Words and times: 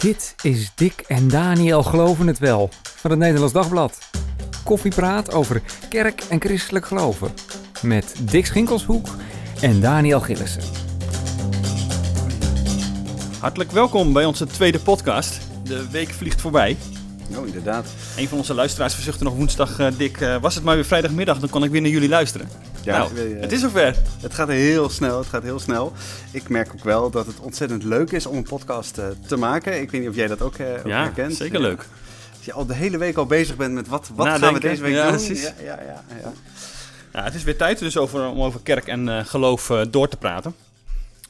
Dit 0.00 0.34
is 0.42 0.72
Dick 0.74 1.04
en 1.06 1.28
Daniel 1.28 1.82
Geloven 1.82 2.26
het 2.26 2.38
Wel 2.38 2.70
van 2.82 3.10
het 3.10 3.18
Nederlands 3.18 3.52
Dagblad. 3.52 3.98
Koffiepraat 4.64 5.32
over 5.32 5.62
kerk 5.88 6.22
en 6.28 6.40
christelijk 6.40 6.86
geloven. 6.86 7.30
Met 7.82 8.14
Dick 8.20 8.46
Schinkelshoek 8.46 9.08
en 9.60 9.80
Daniel 9.80 10.20
Gillissen. 10.20 10.62
Hartelijk 13.40 13.70
welkom 13.70 14.12
bij 14.12 14.24
onze 14.24 14.46
tweede 14.46 14.80
podcast. 14.80 15.40
De 15.64 15.90
week 15.90 16.08
vliegt 16.08 16.40
voorbij. 16.40 16.76
Oh, 17.36 17.46
inderdaad. 17.46 17.86
Een 18.16 18.28
van 18.28 18.38
onze 18.38 18.54
luisteraars 18.54 18.94
verzuchtte 18.94 19.24
nog 19.24 19.34
woensdag, 19.34 19.78
eh, 19.78 19.86
Dick, 19.96 20.20
eh, 20.20 20.40
was 20.40 20.54
het 20.54 20.64
maar 20.64 20.74
weer 20.74 20.84
vrijdagmiddag, 20.84 21.38
dan 21.38 21.48
kon 21.48 21.64
ik 21.64 21.70
weer 21.70 21.80
naar 21.80 21.90
jullie 21.90 22.08
luisteren. 22.08 22.48
Ja, 22.84 22.98
nou, 22.98 23.34
eh, 23.34 23.40
het 23.40 23.52
is 23.52 23.60
zover. 23.60 23.96
Het 24.20 24.34
gaat 24.34 24.48
heel 24.48 24.88
snel, 24.88 25.18
het 25.18 25.26
gaat 25.26 25.42
heel 25.42 25.58
snel. 25.60 25.92
Ik 26.32 26.48
merk 26.48 26.72
ook 26.72 26.84
wel 26.84 27.10
dat 27.10 27.26
het 27.26 27.40
ontzettend 27.40 27.82
leuk 27.84 28.10
is 28.12 28.26
om 28.26 28.36
een 28.36 28.42
podcast 28.42 28.98
eh, 28.98 29.06
te 29.26 29.36
maken. 29.36 29.80
Ik 29.80 29.90
weet 29.90 30.00
niet 30.00 30.10
of 30.10 30.16
jij 30.16 30.26
dat 30.26 30.42
ook, 30.42 30.54
eh, 30.56 30.66
ook 30.72 30.86
Ja, 30.86 31.02
herkent. 31.02 31.36
zeker 31.36 31.60
leuk. 31.60 31.86
Als 32.36 32.44
je 32.44 32.52
al 32.52 32.66
de 32.66 32.74
hele 32.74 32.98
week 32.98 33.16
al 33.16 33.26
bezig 33.26 33.56
bent 33.56 33.74
met 33.74 33.88
wat, 33.88 34.10
wat 34.14 34.26
gaan 34.38 34.54
we 34.54 34.60
deze 34.60 34.82
week 34.82 34.92
Ja, 34.94 35.02
doen. 35.10 35.16
precies. 35.16 35.42
Ja, 35.42 35.52
ja, 35.62 35.78
ja, 35.86 36.04
ja. 37.12 37.22
Het 37.24 37.34
is 37.34 37.42
weer 37.42 37.56
tijd 37.56 37.78
dus 37.78 37.96
over, 37.96 38.26
om 38.26 38.42
over 38.42 38.60
kerk 38.62 38.86
en 38.86 39.08
eh, 39.08 39.24
geloof 39.26 39.72
door 39.90 40.08
te 40.08 40.16
praten. 40.16 40.54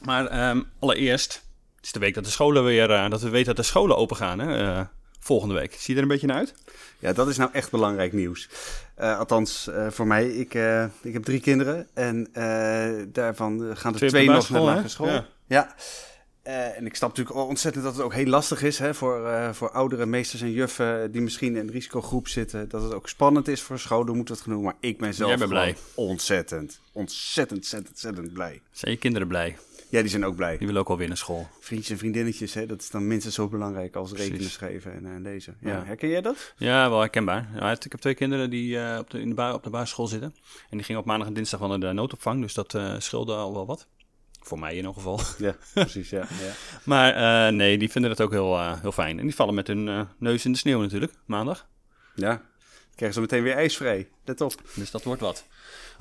Maar 0.01 0.27
ehm, 0.27 0.61
allereerst, 0.79 1.33
het 1.75 1.85
is 1.85 1.91
de 1.91 1.99
week 1.99 2.13
dat 2.13 2.23
de 2.23 2.29
scholen 2.29 2.63
weer, 2.63 2.87
dat 2.87 3.21
we 3.21 3.29
weten 3.29 3.47
dat 3.47 3.55
de 3.65 3.71
scholen 3.71 3.97
open 3.97 4.15
gaan, 4.15 4.39
hè, 4.39 4.83
volgende 5.19 5.53
week. 5.55 5.73
Zie 5.79 5.83
je 5.93 5.95
er 5.95 6.01
een 6.01 6.07
beetje 6.11 6.27
naar 6.27 6.37
uit? 6.37 6.53
Ja, 6.99 7.13
dat 7.13 7.27
is 7.27 7.37
nou 7.37 7.49
echt 7.53 7.71
belangrijk 7.71 8.13
nieuws. 8.13 8.49
Eh, 9.01 9.19
althans, 9.19 9.67
eh, 9.67 9.87
voor 9.89 10.07
mij. 10.07 10.27
Ik, 10.27 10.53
eh, 10.53 10.85
ik 11.01 11.13
heb 11.13 11.23
drie 11.23 11.39
kinderen 11.39 11.87
en 11.93 12.27
eh, 12.33 13.05
daarvan 13.07 13.77
gaan 13.77 13.91
er 13.91 13.97
Twee 13.97 14.09
twee, 14.09 14.25
nog 14.29 14.49
naar 14.49 14.61
lagere 14.61 14.87
school. 14.87 15.07
Ja. 15.07 15.25
Ja. 15.47 15.75
Eh, 16.43 16.77
en 16.77 16.85
ik 16.85 16.95
snap 16.95 17.09
natuurlijk 17.17 17.37
ontzettend 17.47 17.83
dat 17.83 17.93
het 17.95 18.03
ook 18.03 18.13
heel 18.13 18.25
lastig 18.25 18.63
is 18.63 18.79
hè, 18.79 18.93
voor, 18.93 19.27
eh, 19.27 19.49
voor 19.53 19.71
oudere 19.71 20.05
meesters 20.05 20.41
en 20.41 20.51
juffen 20.51 21.11
die 21.11 21.21
misschien 21.21 21.55
in 21.55 21.61
een 21.61 21.71
risicogroep 21.71 22.27
zitten. 22.27 22.69
Dat 22.69 22.83
het 22.83 22.93
ook 22.93 23.09
spannend 23.09 23.47
is 23.47 23.61
voor 23.61 23.79
scholen, 23.79 24.15
moeten 24.15 24.25
we 24.25 24.33
het 24.33 24.41
genoemen. 24.41 24.65
Maar 24.65 24.89
ik 24.89 24.97
ben 24.97 25.13
zelf 25.13 25.29
Jij 25.29 25.37
bent 25.39 25.49
gewoon 25.51 25.73
blij. 25.73 25.83
ontzettend, 25.95 26.79
ontzettend, 26.91 27.57
ontzettend, 27.59 27.89
ontzettend 27.89 28.33
blij. 28.33 28.61
Zijn 28.71 28.91
je 28.91 28.97
kinderen 28.97 29.27
blij? 29.27 29.57
Ja, 29.91 30.01
die 30.01 30.09
zijn 30.09 30.25
ook 30.25 30.35
blij. 30.35 30.57
Die 30.57 30.65
willen 30.67 30.81
ook 30.81 30.89
alweer 30.89 31.07
naar 31.07 31.17
school. 31.17 31.47
Vriendjes 31.59 31.89
en 31.91 31.97
vriendinnetjes, 31.97 32.53
hè, 32.53 32.65
dat 32.65 32.81
is 32.81 32.89
dan 32.89 33.07
minstens 33.07 33.35
zo 33.35 33.47
belangrijk 33.47 33.95
als 33.95 34.11
rekenen 34.11 34.49
schrijven 34.49 34.93
en 34.93 35.05
eh, 35.05 35.21
lezen. 35.21 35.57
Ja. 35.61 35.69
Ja. 35.69 35.83
Herken 35.85 36.09
jij 36.09 36.21
dat? 36.21 36.53
Ja, 36.57 36.89
wel 36.89 36.99
herkenbaar. 36.99 37.49
Ja, 37.55 37.71
ik 37.71 37.91
heb 37.91 37.99
twee 37.99 38.13
kinderen 38.15 38.49
die 38.49 38.79
eh, 38.79 38.97
op, 38.99 39.09
de, 39.09 39.19
in 39.21 39.29
de 39.29 39.35
ba- 39.35 39.53
op 39.53 39.63
de 39.63 39.69
basisschool 39.69 40.07
zitten. 40.07 40.35
En 40.69 40.77
die 40.77 40.83
gingen 40.83 41.01
op 41.01 41.07
maandag 41.07 41.27
en 41.27 41.33
dinsdag 41.33 41.59
wel 41.59 41.69
naar 41.69 41.79
de 41.79 41.91
noodopvang. 41.91 42.41
Dus 42.41 42.53
dat 42.53 42.73
eh 42.75 42.95
scheelde 42.97 43.33
al 43.35 43.53
wel 43.53 43.65
wat. 43.65 43.87
Voor 44.43 44.59
mij 44.59 44.69
in 44.71 44.75
ieder 44.77 44.93
geval. 44.93 45.19
Ja, 45.37 45.55
precies. 45.73 46.09
Ja, 46.09 46.19
ja. 46.19 46.51
Maar 46.83 47.13
eh, 47.47 47.53
nee, 47.53 47.77
die 47.77 47.91
vinden 47.91 48.11
het 48.11 48.21
ook 48.21 48.31
heel, 48.31 48.57
eh, 48.57 48.81
heel 48.81 48.91
fijn. 48.91 49.19
En 49.19 49.25
die 49.25 49.35
vallen 49.35 49.53
met 49.53 49.67
hun 49.67 49.87
eh, 49.87 50.01
neus 50.17 50.45
in 50.45 50.51
de 50.51 50.57
sneeuw 50.57 50.79
natuurlijk, 50.81 51.13
maandag. 51.25 51.67
ja. 52.15 52.41
Krijgen 52.95 53.13
ze 53.21 53.27
meteen 53.31 53.43
weer 53.43 53.55
ijsvrij. 53.55 54.09
Let 54.25 54.41
op. 54.41 54.61
Dus 54.75 54.91
dat 54.91 55.03
wordt 55.03 55.21
wat. 55.21 55.45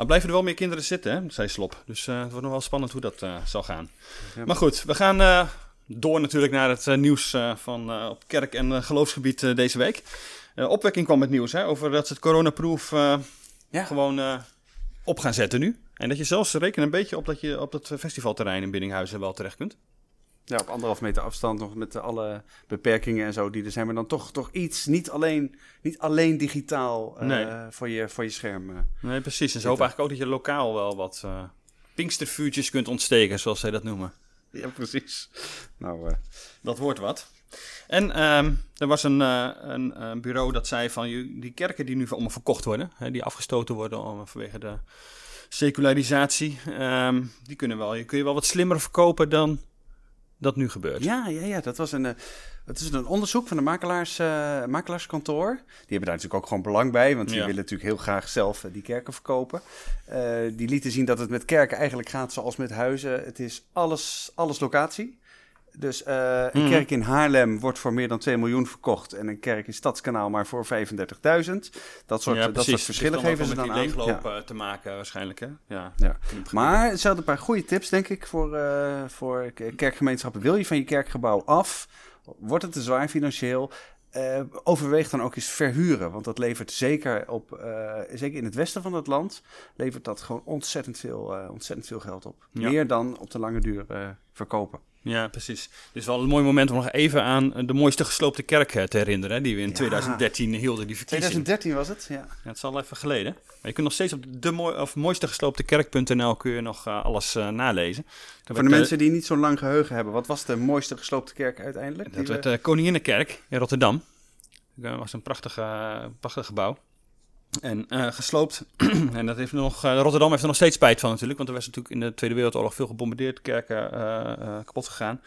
Maar 0.00 0.08
blijven 0.08 0.28
er 0.28 0.34
wel 0.34 0.44
meer 0.44 0.54
kinderen 0.54 0.84
zitten, 0.84 1.12
hè? 1.12 1.30
zei 1.30 1.48
Slop. 1.48 1.82
Dus 1.86 2.06
eh, 2.06 2.18
het 2.20 2.28
wordt 2.28 2.42
nog 2.42 2.50
wel 2.50 2.60
spannend 2.60 2.92
hoe 2.92 3.00
dat 3.00 3.22
eh, 3.22 3.36
zal 3.46 3.62
gaan. 3.62 3.90
Ja. 4.36 4.44
Maar 4.44 4.56
goed, 4.56 4.82
we 4.84 4.94
gaan 4.94 5.20
eh, 5.20 5.48
door 5.86 6.20
natuurlijk 6.20 6.52
naar 6.52 6.68
het 6.68 6.86
nieuws 6.96 7.36
van, 7.54 8.08
op 8.08 8.22
kerk- 8.26 8.54
en 8.54 8.82
geloofsgebied 8.82 9.56
deze 9.56 9.78
week. 9.78 10.02
Opwekking 10.56 11.06
kwam 11.06 11.18
met 11.18 11.30
nieuws 11.30 11.52
hè, 11.52 11.66
over 11.66 11.90
dat 11.90 12.06
ze 12.06 12.12
het 12.12 12.22
coronaproof 12.22 12.90
Ja. 13.70 13.84
gewoon 13.84 14.42
op 15.04 15.18
gaan 15.18 15.34
zetten 15.34 15.60
nu. 15.60 15.78
En 15.94 16.08
dat 16.08 16.18
je 16.18 16.24
zelfs 16.24 16.52
rekent 16.52 16.84
een 16.84 16.90
beetje 16.90 17.16
op 17.16 17.26
dat 17.26 17.40
je 17.40 17.60
op 17.60 17.72
dat 17.72 17.92
festivalterrein 17.98 18.62
in 18.62 18.70
Biddinghuizen 18.70 19.20
wel 19.20 19.32
terecht 19.32 19.56
kunt. 19.56 19.76
Ja, 20.50 20.56
op 20.56 20.68
anderhalf 20.68 21.00
meter 21.00 21.22
afstand 21.22 21.58
nog 21.58 21.74
met 21.74 21.96
alle 21.96 22.42
beperkingen 22.66 23.26
en 23.26 23.32
zo 23.32 23.50
die 23.50 23.64
er 23.64 23.70
zijn. 23.70 23.86
Maar 23.86 23.94
dan 23.94 24.06
toch, 24.06 24.32
toch 24.32 24.48
iets, 24.52 24.86
niet 24.86 25.10
alleen, 25.10 25.58
niet 25.82 25.98
alleen 25.98 26.38
digitaal 26.38 27.18
eh, 27.20 27.26
Nee. 27.26 27.46
voor, 27.70 27.88
je, 27.88 28.08
voor 28.08 28.24
je 28.24 28.30
scherm. 28.30 28.70
eh. 28.70 28.76
Nee, 29.00 29.20
precies. 29.20 29.54
En 29.54 29.60
ze 29.60 29.68
hopen 29.68 29.82
eigenlijk 29.84 30.12
ook 30.12 30.18
dat 30.18 30.26
je 30.26 30.34
lokaal 30.34 30.74
wel 30.74 30.96
wat 30.96 31.20
eh 31.24 31.42
pinkstervuurtjes 31.94 32.70
kunt 32.70 32.88
ontsteken, 32.88 33.38
zoals 33.40 33.60
zij 33.60 33.70
dat 33.70 33.82
noemen. 33.82 34.12
Ja, 34.50 34.68
precies. 34.68 35.30
Nou, 35.76 36.14
Dat 36.62 36.78
wordt 36.78 36.98
wat. 36.98 37.30
En 37.86 38.10
ehm, 38.10 38.52
er 38.76 38.86
was 38.86 39.02
een, 39.02 39.20
een, 39.20 40.20
bureau 40.20 40.52
dat 40.52 40.66
zei 40.66 40.90
van 40.90 41.04
die 41.40 41.52
kerken 41.52 41.86
die 41.86 41.96
nu 41.96 42.06
allemaal 42.08 42.30
verkocht 42.30 42.64
worden, 42.64 42.90
hè, 42.94 43.10
die 43.10 43.24
afgestoten 43.24 43.74
worden 43.74 44.02
om, 44.04 44.26
vanwege 44.26 44.58
de 44.58 44.78
secularisatie, 45.48 46.58
ehm, 46.66 47.24
die 47.42 47.56
kunnen 47.56 47.78
wel, 47.78 47.94
je 47.94 48.04
kun 48.04 48.18
je 48.18 48.24
wel 48.24 48.34
wat 48.34 48.46
slimmer 48.46 48.80
verkopen 48.80 49.28
dan 49.28 49.60
dat 50.40 50.56
nu 50.56 50.68
gebeurt. 50.68 51.04
ja, 51.04 51.26
ja, 51.28 51.42
ja, 51.42 51.60
dat 51.60 51.76
was 51.76 51.92
een, 51.92 52.04
het 52.64 52.80
is 52.80 52.90
een 52.92 53.06
onderzoek 53.06 53.48
van 53.48 53.56
de 53.56 53.62
makelaars, 53.62 54.18
eh, 54.18 54.64
makelaarskantoor. 54.64 55.54
Die 55.54 55.64
hebben 55.78 56.00
daar 56.08 56.16
natuurlijk 56.16 56.34
ook 56.34 56.46
gewoon 56.46 56.62
belang 56.62 56.92
bij, 56.92 57.16
want 57.16 57.28
die 57.28 57.36
Ja. 57.38 57.42
willen 57.44 57.60
natuurlijk 57.60 57.88
heel 57.90 57.98
graag 57.98 58.28
zelf 58.28 58.64
eh, 58.64 58.72
die 58.72 58.82
kerken 58.82 59.12
verkopen. 59.12 59.60
Die 60.56 60.68
lieten 60.68 60.90
zien 60.90 61.04
dat 61.04 61.18
het 61.18 61.30
met 61.30 61.44
kerken 61.44 61.76
eigenlijk 61.76 62.08
gaat 62.08 62.32
zoals 62.32 62.56
met 62.56 62.70
huizen. 62.70 63.24
Het 63.24 63.38
is 63.38 63.64
alles, 63.72 64.32
alles 64.34 64.60
locatie. 64.60 65.18
Dus 65.78 66.02
eh, 66.02 66.44
een 66.50 66.60
Mhm. 66.62 66.70
kerk 66.70 66.90
in 66.90 67.00
Haarlem 67.00 67.60
wordt 67.60 67.78
voor 67.78 67.92
meer 67.92 68.08
dan 68.08 68.18
2 68.18 68.36
miljoen 68.36 68.66
verkocht. 68.66 69.12
En 69.12 69.28
een 69.28 69.40
kerk 69.40 69.66
in 69.66 69.74
Stadskanaal 69.74 70.30
maar 70.30 70.46
voor 70.46 70.64
35.000. 70.66 71.70
Dat 72.06 72.22
soort, 72.22 72.36
Ja, 72.36 72.48
dat 72.48 72.64
soort 72.64 72.80
verschillen 72.80 73.20
geven 73.20 73.46
ze 73.46 73.54
dan 73.54 73.68
aan. 73.70 73.74
die 73.74 73.82
leegloop 73.84 74.22
Ja. 74.22 74.36
eh, 74.36 74.42
te 74.42 74.54
maken 74.54 74.94
waarschijnlijk, 74.94 75.40
hè? 75.40 75.48
Ja. 75.66 75.92
Ja. 75.96 76.16
Maar 76.52 76.96
ze 76.96 77.06
hadden 77.06 77.18
een 77.26 77.34
paar 77.34 77.44
goede 77.44 77.64
tips, 77.64 77.88
denk 77.88 78.08
ik, 78.08 78.26
voor, 78.26 78.54
eh, 78.56 79.02
voor 79.06 79.52
kerkgemeenschappen. 79.76 80.40
Wil 80.40 80.56
je 80.56 80.66
van 80.66 80.76
je 80.76 80.84
kerkgebouw 80.84 81.42
af? 81.44 81.88
Wordt 82.38 82.64
het 82.64 82.72
te 82.72 82.82
zwaar 82.82 83.08
financieel? 83.08 83.70
Overweeg 84.64 85.10
dan 85.10 85.22
ook 85.22 85.36
eens 85.36 85.48
verhuren. 85.50 86.10
Want 86.10 86.24
dat 86.24 86.38
levert 86.38 86.72
zeker, 86.72 87.30
op, 87.30 87.60
zeker 88.14 88.38
in 88.38 88.44
het 88.44 88.54
westen 88.54 88.82
van 88.82 88.92
het 88.92 89.06
land... 89.06 89.42
levert 89.74 90.04
dat 90.04 90.20
gewoon 90.20 90.42
ontzettend 90.44 90.98
veel, 90.98 91.34
ontzettend 91.50 91.88
veel 91.88 92.00
geld 92.00 92.26
op. 92.26 92.46
Ja. 92.52 92.68
Meer 92.70 92.86
dan 92.86 93.18
op 93.18 93.30
de 93.30 93.38
lange 93.38 93.60
duur 93.60 93.84
verkopen. 94.32 94.80
Ja, 95.02 95.28
precies. 95.28 95.68
Dus 95.92 96.06
wel 96.06 96.20
een 96.20 96.28
mooi 96.28 96.44
moment 96.44 96.70
om 96.70 96.76
nog 96.76 96.90
even 96.90 97.22
aan 97.22 97.54
eh, 97.54 97.66
de 97.66 97.72
mooiste 97.72 98.04
gesloopte 98.04 98.42
kerk 98.42 98.70
te 98.70 98.96
herinneren, 98.98 99.36
hè, 99.36 99.42
die 99.42 99.54
we 99.56 99.60
in 99.62 99.68
Ja. 99.68 99.74
2013 99.74 100.54
hielden, 100.54 100.86
die 100.86 100.96
verkiezing. 100.96 101.32
2013 101.44 101.74
was 101.74 101.88
het, 101.88 102.06
ja. 102.08 102.14
Ja, 102.14 102.48
het 102.48 102.56
is 102.56 102.64
al 102.64 102.80
even 102.80 102.96
geleden. 102.96 103.32
Maar 103.32 103.58
je 103.62 103.72
kunt 103.72 103.86
nog 103.86 103.92
steeds 103.92 104.12
op 104.12 104.24
de 104.28 104.50
mooi, 104.50 104.76
of 104.80 104.96
mooistegeslooptekerk.nl 104.96 106.36
kun 106.36 106.50
je 106.52 106.60
nog 106.60 106.86
eh, 106.86 107.04
alles 107.04 107.34
eh, 107.34 107.48
nalezen. 107.48 108.06
Voor 108.44 108.62
de 108.62 108.68
mensen 108.68 108.98
die 108.98 109.10
niet 109.10 109.26
zo'n 109.26 109.38
lang 109.38 109.58
geheugen 109.58 109.94
hebben... 109.94 110.12
wat 110.12 110.26
was 110.26 110.44
de 110.44 110.56
mooiste 110.56 110.96
gesloopte 110.96 111.34
kerk 111.34 111.60
uiteindelijk? 111.60 112.14
Dat 112.14 112.28
werd 112.28 112.44
we- 112.44 112.50
de 112.50 112.58
Koninginnenkerk 112.58 113.42
in 113.48 113.58
Rotterdam. 113.58 114.02
Dat 114.74 114.98
was 114.98 115.12
een 115.12 115.22
prachtig, 115.22 115.58
eh, 115.58 116.04
prachtig 116.20 116.46
gebouw. 116.46 116.78
En 117.60 117.86
eh, 117.88 118.12
gesloopt. 118.12 118.64
en 119.12 119.26
dat 119.26 119.36
heeft 119.36 119.52
nog, 119.52 119.84
eh, 119.84 120.00
Rotterdam 120.00 120.30
heeft 120.30 120.40
er 120.42 120.46
nog 120.48 120.56
steeds 120.56 120.74
spijt 120.74 121.00
van 121.00 121.10
natuurlijk. 121.10 121.38
Want 121.38 121.48
er 121.50 121.54
was 121.54 121.66
natuurlijk 121.66 121.94
in 121.94 122.00
de 122.00 122.14
Tweede 122.14 122.34
Wereldoorlog 122.36 122.74
veel 122.74 122.86
gebombardeerd. 122.86 123.42
Kerken 123.42 123.92
eh, 123.92 124.58
kapot 124.64 124.88
gegaan. 124.88 125.20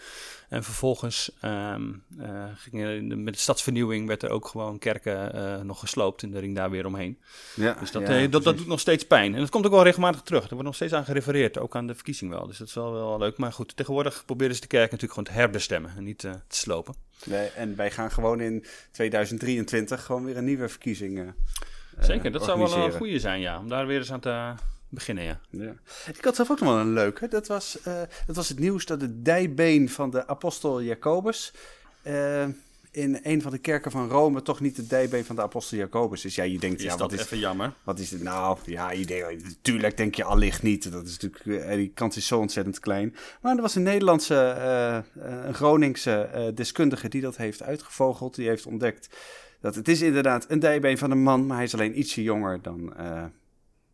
En 0.49 0.63
vervolgens 0.63 1.31
ehm, 1.41 1.91
eh, 2.19 2.45
de- 2.71 3.15
met 3.15 3.33
de 3.33 3.39
stadsvernieuwing 3.39 4.07
werd 4.07 4.23
er 4.23 4.29
ook 4.29 4.47
gewoon 4.47 4.79
kerken 4.79 5.65
nog 5.65 5.79
gesloopt. 5.79 6.23
In 6.23 6.31
de 6.31 6.39
ring 6.39 6.55
daar 6.55 6.69
weer 6.69 6.85
omheen. 6.85 7.17
ja, 7.55 7.73
Dus 7.79 7.91
dat, 7.91 8.07
ja, 8.07 8.27
dat, 8.27 8.43
dat 8.43 8.57
doet 8.57 8.67
nog 8.67 8.79
steeds 8.79 9.07
pijn. 9.07 9.33
En 9.33 9.39
dat 9.39 9.49
komt 9.49 9.65
ook 9.65 9.71
wel 9.71 9.83
regelmatig 9.83 10.21
terug. 10.21 10.43
Er 10.43 10.49
wordt 10.49 10.63
nog 10.65 10.75
steeds 10.75 10.93
aan 10.93 11.05
gerefereerd, 11.05 11.57
ook 11.59 11.75
aan 11.75 11.87
de 11.87 11.95
verkiezing 11.95 12.31
wel. 12.31 12.47
Dus 12.47 12.57
dat 12.57 12.67
is 12.67 12.73
wel, 12.73 12.93
wel 12.93 13.17
leuk. 13.17 13.37
Maar 13.37 13.53
goed, 13.53 13.75
tegenwoordig 13.75 14.23
proberen 14.25 14.55
ze 14.55 14.61
de 14.61 14.67
kerk 14.67 14.91
natuurlijk 14.91 15.13
gewoon 15.13 15.33
te 15.33 15.39
herbestemmen 15.41 15.91
en 15.97 16.03
niet 16.03 16.19
te 16.19 16.31
slopen. 16.47 16.95
Nee, 17.25 17.47
en 17.47 17.75
wij 17.75 17.91
gaan 17.91 18.11
gewoon 18.11 18.39
in 18.39 18.65
2023 18.91 20.03
gewoon 20.03 20.25
weer 20.25 20.37
een 20.37 20.45
nieuwe 20.45 20.69
verkiezing 20.69 21.33
Zeker, 21.99 22.31
dat 22.31 22.43
zou 22.43 22.57
wel 22.57 22.65
een 22.67 22.71
organiseren. 22.71 22.99
goede 22.99 23.19
zijn, 23.19 23.39
ja. 23.39 23.59
Om 23.59 23.69
daar 23.69 23.87
weer 23.87 23.97
eens 23.97 24.11
aan 24.11 24.19
te 24.19 24.53
beginnen, 24.89 25.23
ja. 25.23 25.39
Ja. 25.49 25.73
Ik 26.13 26.23
had 26.23 26.35
zelf 26.35 26.51
ook 26.51 26.59
nog 26.59 26.69
wel 26.69 26.79
een 26.79 26.93
leuke. 26.93 27.27
Dat 27.27 27.47
was, 27.47 27.81
eh, 27.81 28.01
dat 28.25 28.35
was 28.35 28.49
het 28.49 28.59
nieuws 28.59 28.85
dat 28.85 29.01
het 29.01 29.25
dijbeen 29.25 29.89
van 29.89 30.09
de 30.09 30.27
apostel 30.27 30.81
Jacobus... 30.81 31.53
eh, 32.01 32.45
in 32.91 33.19
een 33.23 33.41
van 33.41 33.51
de 33.51 33.57
kerken 33.57 33.91
van 33.91 34.09
Rome 34.09 34.41
toch 34.41 34.59
niet 34.59 34.77
het 34.77 34.89
dijbeen 34.89 35.25
van 35.25 35.35
de 35.35 35.41
apostel 35.41 35.77
Jacobus 35.77 36.25
is. 36.25 36.35
Ja, 36.35 36.43
je 36.43 36.59
denkt, 36.59 36.79
Is 36.79 36.85
ja, 36.85 36.97
wat 36.97 37.11
is, 37.11 37.19
even 37.19 37.39
jammer? 37.39 37.73
wat 37.83 37.99
is 37.99 38.09
dit 38.09 38.21
nou? 38.23 38.57
Ja, 38.65 38.91
je 38.91 39.05
denkt, 39.05 39.43
natuurlijk 39.43 39.97
denk 39.97 40.15
je 40.15 40.23
allicht 40.23 40.61
niet. 40.63 40.91
Dat 40.91 41.05
is 41.05 41.17
natuurlijk, 41.19 41.63
eh, 41.65 41.75
die 41.75 41.91
kans 41.93 42.17
is 42.17 42.27
zo 42.27 42.39
ontzettend 42.39 42.79
klein. 42.79 43.15
Maar 43.41 43.55
er 43.55 43.61
was 43.61 43.75
een 43.75 43.83
Nederlandse, 43.83 44.35
eh, 44.35 44.97
eh, 44.97 45.03
een 45.45 45.53
Groningse 45.53 46.11
eh, 46.21 46.55
deskundige 46.55 47.09
die 47.09 47.21
dat 47.21 47.37
heeft 47.37 47.61
uitgevogeld. 47.63 48.35
Die 48.35 48.47
heeft 48.47 48.65
ontdekt 48.65 49.09
dat 49.63 49.75
het 49.75 49.87
is 49.87 50.01
inderdaad 50.01 50.45
een 50.49 50.59
dijbeen 50.59 50.97
van 50.97 51.11
een 51.11 51.23
man, 51.23 51.45
maar 51.45 51.55
hij 51.55 51.65
is 51.65 51.73
alleen 51.73 51.99
ietsje 51.99 52.23
jonger 52.23 52.61
dan, 52.61 52.95
eh, 52.95 53.23